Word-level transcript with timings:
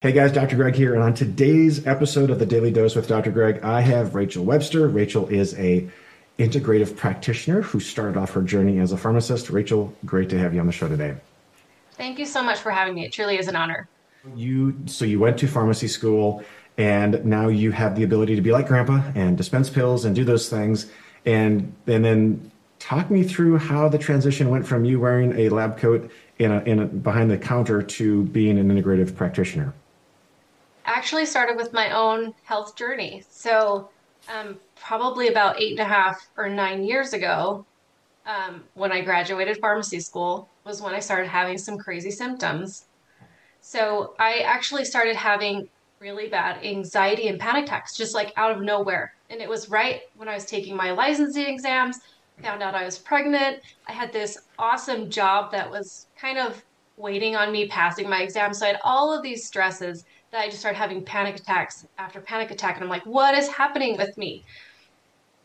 Hey 0.00 0.12
guys, 0.12 0.30
Dr. 0.30 0.54
Greg 0.54 0.76
here, 0.76 0.94
and 0.94 1.02
on 1.02 1.12
today's 1.12 1.84
episode 1.84 2.30
of 2.30 2.38
the 2.38 2.46
Daily 2.46 2.70
Dose 2.70 2.94
with 2.94 3.08
Dr. 3.08 3.32
Greg, 3.32 3.64
I 3.64 3.80
have 3.80 4.14
Rachael 4.14 4.44
Webster. 4.44 4.86
Rachael 4.86 5.26
is 5.26 5.58
a 5.58 5.88
integrative 6.38 6.96
practitioner 6.96 7.62
who 7.62 7.80
started 7.80 8.16
off 8.16 8.30
her 8.30 8.42
journey 8.42 8.78
as 8.78 8.92
a 8.92 8.96
pharmacist. 8.96 9.50
Rachael, 9.50 9.92
great 10.06 10.30
to 10.30 10.38
have 10.38 10.54
you 10.54 10.60
on 10.60 10.66
the 10.66 10.72
show 10.72 10.86
today. 10.86 11.16
Thank 11.94 12.20
you 12.20 12.26
so 12.26 12.44
much 12.44 12.60
for 12.60 12.70
having 12.70 12.94
me. 12.94 13.06
It 13.06 13.12
truly 13.12 13.40
is 13.40 13.48
an 13.48 13.56
honor. 13.56 13.88
You 14.36 14.76
so 14.86 15.04
you 15.04 15.18
went 15.18 15.36
to 15.40 15.48
pharmacy 15.48 15.88
school 15.88 16.44
and 16.76 17.24
now 17.24 17.48
you 17.48 17.72
have 17.72 17.96
the 17.96 18.04
ability 18.04 18.36
to 18.36 18.40
be 18.40 18.52
like 18.52 18.68
grandpa 18.68 19.02
and 19.16 19.36
dispense 19.36 19.68
pills 19.68 20.04
and 20.04 20.14
do 20.14 20.22
those 20.22 20.48
things 20.48 20.92
and 21.26 21.74
and 21.88 22.04
then 22.04 22.52
talk 22.78 23.10
me 23.10 23.24
through 23.24 23.58
how 23.58 23.88
the 23.88 23.98
transition 23.98 24.48
went 24.48 24.64
from 24.64 24.84
you 24.84 25.00
wearing 25.00 25.36
a 25.36 25.48
lab 25.48 25.76
coat 25.76 26.08
in 26.38 26.52
a, 26.52 26.60
in 26.60 26.78
a, 26.78 26.86
behind 26.86 27.32
the 27.32 27.36
counter 27.36 27.82
to 27.82 28.22
being 28.26 28.60
an 28.60 28.70
integrative 28.70 29.16
practitioner 29.16 29.74
actually 30.88 31.26
started 31.26 31.56
with 31.56 31.72
my 31.72 31.90
own 31.90 32.34
health 32.44 32.76
journey. 32.76 33.22
So, 33.30 33.90
um, 34.28 34.58
probably 34.76 35.28
about 35.28 35.60
eight 35.60 35.72
and 35.72 35.80
a 35.80 35.84
half 35.84 36.28
or 36.36 36.48
nine 36.48 36.84
years 36.84 37.12
ago, 37.12 37.64
um, 38.26 38.64
when 38.74 38.92
I 38.92 39.00
graduated 39.02 39.58
pharmacy 39.58 40.00
school, 40.00 40.48
was 40.64 40.82
when 40.82 40.94
I 40.94 41.00
started 41.00 41.28
having 41.28 41.58
some 41.58 41.78
crazy 41.78 42.10
symptoms. 42.10 42.86
So, 43.60 44.14
I 44.18 44.38
actually 44.38 44.84
started 44.84 45.16
having 45.16 45.68
really 46.00 46.28
bad 46.28 46.64
anxiety 46.64 47.28
and 47.28 47.40
panic 47.40 47.64
attacks 47.64 47.96
just 47.96 48.14
like 48.14 48.32
out 48.36 48.52
of 48.52 48.62
nowhere. 48.62 49.14
And 49.30 49.40
it 49.40 49.48
was 49.48 49.68
right 49.68 50.02
when 50.16 50.28
I 50.28 50.34
was 50.34 50.46
taking 50.46 50.76
my 50.76 50.92
licensing 50.92 51.46
exams, 51.46 52.00
found 52.42 52.62
out 52.62 52.74
I 52.74 52.84
was 52.84 52.98
pregnant. 52.98 53.60
I 53.86 53.92
had 53.92 54.12
this 54.12 54.38
awesome 54.58 55.10
job 55.10 55.50
that 55.52 55.70
was 55.70 56.06
kind 56.16 56.38
of 56.38 56.62
waiting 56.96 57.36
on 57.36 57.52
me 57.52 57.68
passing 57.68 58.08
my 58.08 58.22
exam. 58.22 58.52
So 58.54 58.64
I 58.64 58.70
had 58.70 58.80
all 58.82 59.12
of 59.12 59.22
these 59.22 59.46
stresses 59.46 60.04
that 60.30 60.40
I 60.40 60.46
just 60.46 60.60
started 60.60 60.78
having 60.78 61.02
panic 61.04 61.36
attacks 61.36 61.86
after 61.96 62.20
panic 62.20 62.50
attack. 62.50 62.76
And 62.76 62.84
I'm 62.84 62.90
like, 62.90 63.06
what 63.06 63.34
is 63.34 63.48
happening 63.48 63.96
with 63.96 64.16
me? 64.18 64.44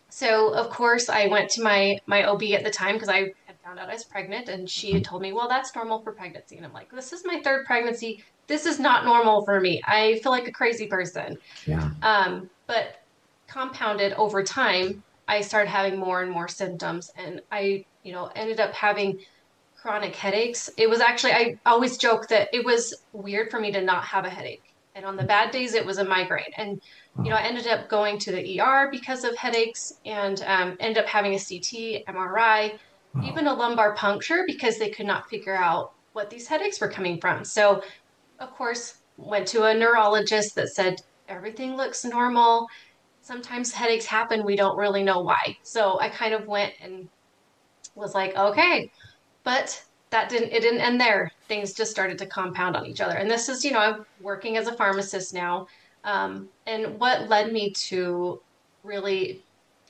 So 0.09 0.53
of 0.53 0.69
course 0.69 1.09
I 1.09 1.27
went 1.27 1.49
to 1.51 1.63
my 1.63 1.97
my 2.05 2.23
OB 2.25 2.43
at 2.53 2.63
the 2.63 2.69
time 2.69 2.95
because 2.95 3.09
I 3.09 3.33
had 3.45 3.55
found 3.63 3.79
out 3.79 3.89
I 3.89 3.93
was 3.93 4.03
pregnant 4.03 4.49
and 4.49 4.69
she 4.69 4.91
had 4.91 5.03
told 5.03 5.21
me, 5.21 5.33
well, 5.33 5.47
that's 5.47 5.73
normal 5.73 6.01
for 6.01 6.11
pregnancy. 6.11 6.57
And 6.57 6.65
I'm 6.65 6.73
like, 6.73 6.91
this 6.91 7.13
is 7.13 7.23
my 7.25 7.41
third 7.41 7.65
pregnancy. 7.65 8.23
This 8.47 8.65
is 8.65 8.79
not 8.79 9.05
normal 9.05 9.43
for 9.45 9.59
me. 9.59 9.81
I 9.87 10.19
feel 10.21 10.31
like 10.31 10.47
a 10.47 10.51
crazy 10.51 10.85
person. 10.85 11.37
Yeah. 11.65 11.89
Um, 12.03 12.49
but 12.67 13.01
compounded 13.47 14.13
over 14.13 14.43
time, 14.43 15.01
I 15.27 15.41
started 15.41 15.69
having 15.69 15.97
more 15.97 16.21
and 16.21 16.31
more 16.31 16.47
symptoms 16.47 17.09
and 17.15 17.41
I, 17.51 17.85
you 18.03 18.11
know, 18.11 18.29
ended 18.35 18.59
up 18.59 18.73
having 18.73 19.19
chronic 19.81 20.15
headaches. 20.15 20.69
It 20.77 20.89
was 20.89 20.99
actually 20.99 21.31
I 21.31 21.59
always 21.65 21.97
joke 21.97 22.27
that 22.27 22.49
it 22.53 22.63
was 22.65 22.93
weird 23.13 23.49
for 23.49 23.59
me 23.59 23.71
to 23.71 23.81
not 23.81 24.03
have 24.03 24.25
a 24.25 24.29
headache 24.29 24.72
and 24.95 25.05
on 25.05 25.15
the 25.15 25.23
bad 25.23 25.51
days 25.51 25.73
it 25.73 25.85
was 25.85 25.97
a 25.97 26.03
migraine. 26.03 26.53
And 26.57 26.81
you 27.23 27.29
know 27.29 27.35
i 27.35 27.41
ended 27.41 27.67
up 27.67 27.89
going 27.89 28.17
to 28.19 28.31
the 28.31 28.59
er 28.59 28.89
because 28.91 29.23
of 29.23 29.35
headaches 29.35 29.93
and 30.05 30.41
um, 30.47 30.75
ended 30.79 31.03
up 31.03 31.09
having 31.09 31.35
a 31.35 31.39
ct 31.39 32.03
mri 32.07 32.73
wow. 33.13 33.23
even 33.23 33.47
a 33.47 33.53
lumbar 33.53 33.93
puncture 33.95 34.43
because 34.47 34.79
they 34.79 34.89
could 34.89 35.05
not 35.05 35.29
figure 35.29 35.55
out 35.55 35.93
what 36.13 36.29
these 36.29 36.47
headaches 36.47 36.79
were 36.79 36.87
coming 36.87 37.19
from. 37.19 37.43
So 37.43 37.83
of 38.39 38.51
course 38.55 38.99
went 39.17 39.47
to 39.49 39.63
a 39.63 39.73
neurologist 39.73 40.55
that 40.55 40.69
said 40.69 41.01
everything 41.27 41.75
looks 41.75 42.03
normal. 42.03 42.67
Sometimes 43.21 43.71
headaches 43.71 44.05
happen. 44.05 44.43
We 44.43 44.55
don't 44.55 44.77
really 44.77 45.03
know 45.03 45.21
why. 45.21 45.57
So 45.63 45.99
i 45.99 46.09
kind 46.09 46.33
of 46.33 46.47
went 46.47 46.73
and 46.81 47.07
was 47.95 48.15
like 48.15 48.35
okay. 48.35 48.91
But 49.43 49.83
that 50.13 50.29
didn't 50.29 50.51
it 50.51 50.61
didn't 50.61 50.79
end 50.81 51.01
there. 51.01 51.31
Things 51.47 51.73
just 51.73 51.91
started 51.91 52.17
to 52.19 52.27
compound 52.27 52.77
on 52.77 52.85
each 52.85 53.01
other. 53.01 53.15
And 53.15 53.29
this 53.29 53.49
is 53.49 53.65
you 53.65 53.71
know 53.71 53.79
i'm 53.79 54.05
working 54.21 54.57
as 54.57 54.67
a 54.67 54.73
pharmacist 54.73 55.33
now 55.33 55.67
um, 56.03 56.47
and 56.67 56.99
what 56.99 57.29
led 57.29 57.51
me 57.51 57.71
to 57.71 58.39
really 58.83 59.43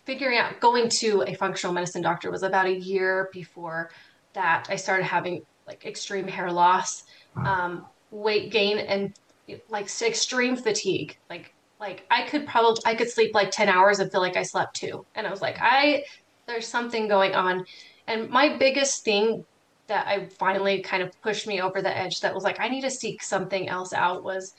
figuring 0.06 0.38
out 0.38 0.60
going 0.60 0.90
to 0.90 1.24
a 1.28 1.34
functional 1.34 1.74
medicine 1.74 2.02
doctor 2.02 2.32
was 2.32 2.44
about 2.44 2.66
a 2.66 2.74
year 2.74 3.30
before 3.34 3.90
that 4.34 4.68
i 4.70 4.76
started 4.76 5.04
having 5.04 5.42
like 5.68 5.86
extreme 5.86 6.28
hair 6.28 6.52
loss 6.52 7.04
um, 7.38 7.86
weight 8.12 8.52
gain 8.52 8.78
and 8.78 9.14
like 9.70 9.88
extreme 10.02 10.56
fatigue. 10.56 11.18
Like 11.30 11.54
like 11.80 12.06
i 12.10 12.24
could 12.24 12.48
probably 12.48 12.82
i 12.86 12.96
could 12.96 13.10
sleep 13.10 13.34
like 13.34 13.52
10 13.52 13.68
hours 13.68 14.00
and 14.00 14.10
feel 14.12 14.22
like 14.22 14.38
i 14.38 14.44
slept 14.44 14.76
two 14.76 15.06
and 15.16 15.28
i 15.28 15.32
was 15.32 15.42
like 15.42 15.58
i 15.60 16.04
there's 16.46 16.68
something 16.68 17.08
going 17.08 17.34
on. 17.34 17.66
And 18.08 18.30
my 18.30 18.58
biggest 18.58 19.04
thing 19.04 19.46
that 19.88 20.08
I 20.08 20.26
finally 20.28 20.82
kind 20.82 21.04
of 21.04 21.20
pushed 21.22 21.48
me 21.48 21.62
over 21.62 21.82
the 21.82 21.96
edge 21.96 22.22
that 22.22 22.34
was 22.34 22.44
like, 22.44 22.60
I 22.60 22.70
need 22.70 22.82
to 22.82 22.92
seek 22.92 23.22
something 23.22 23.68
else 23.68 23.94
out 23.94 24.24
was 24.24 24.54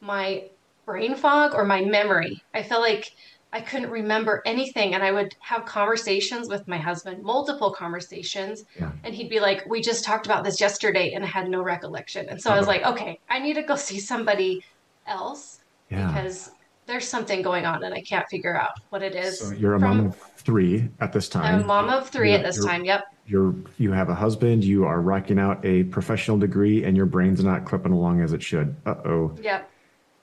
my 0.00 0.44
brain 0.86 1.14
fog 1.14 1.54
or 1.54 1.64
my 1.64 1.82
memory. 1.82 2.42
I 2.54 2.62
felt 2.62 2.80
like 2.80 3.12
I 3.52 3.60
couldn't 3.60 3.90
remember 3.90 4.42
anything. 4.46 4.94
And 4.94 5.02
I 5.02 5.12
would 5.12 5.34
have 5.40 5.64
conversations 5.64 6.48
with 6.48 6.66
my 6.66 6.78
husband, 6.78 7.22
multiple 7.22 7.72
conversations. 7.72 8.64
Yeah. 8.78 8.92
And 9.04 9.14
he'd 9.14 9.28
be 9.28 9.40
like, 9.40 9.66
We 9.66 9.80
just 9.80 10.04
talked 10.04 10.26
about 10.26 10.44
this 10.44 10.60
yesterday. 10.60 11.12
And 11.12 11.24
I 11.24 11.26
had 11.26 11.48
no 11.48 11.62
recollection. 11.62 12.28
And 12.28 12.40
so 12.40 12.50
I 12.50 12.58
was 12.58 12.66
like, 12.66 12.84
Okay, 12.84 13.18
I 13.28 13.38
need 13.38 13.54
to 13.54 13.62
go 13.62 13.76
see 13.88 13.98
somebody 13.98 14.64
else 15.06 15.60
yeah. 15.90 16.06
because 16.06 16.52
there's 16.86 17.06
something 17.06 17.42
going 17.42 17.66
on 17.66 17.84
and 17.84 17.94
I 17.94 18.00
can't 18.00 18.28
figure 18.28 18.56
out 18.56 18.72
what 18.88 19.02
it 19.02 19.14
is. 19.14 19.38
So 19.38 19.52
you're 19.52 19.74
a 19.74 19.80
from, 19.80 19.98
mom 19.98 20.06
of 20.06 20.16
three 20.36 20.88
at 21.00 21.12
this 21.12 21.28
time. 21.28 21.54
I'm 21.54 21.62
a 21.62 21.66
mom 21.66 21.88
of 21.88 22.08
3 22.08 22.32
at 22.32 22.42
this 22.42 22.64
time. 22.64 22.84
Yep 22.84 23.04
you're 23.30 23.54
you 23.78 23.92
have 23.92 24.08
a 24.08 24.14
husband, 24.14 24.64
you 24.64 24.84
are 24.84 25.00
rocking 25.00 25.38
out 25.38 25.64
a 25.64 25.84
professional 25.84 26.36
degree, 26.36 26.84
and 26.84 26.96
your 26.96 27.06
brain's 27.06 27.42
not 27.44 27.64
clipping 27.64 27.92
along 27.92 28.20
as 28.20 28.32
it 28.32 28.42
should. 28.42 28.74
Uh 28.84 28.96
oh. 29.04 29.36
Yep. 29.40 29.70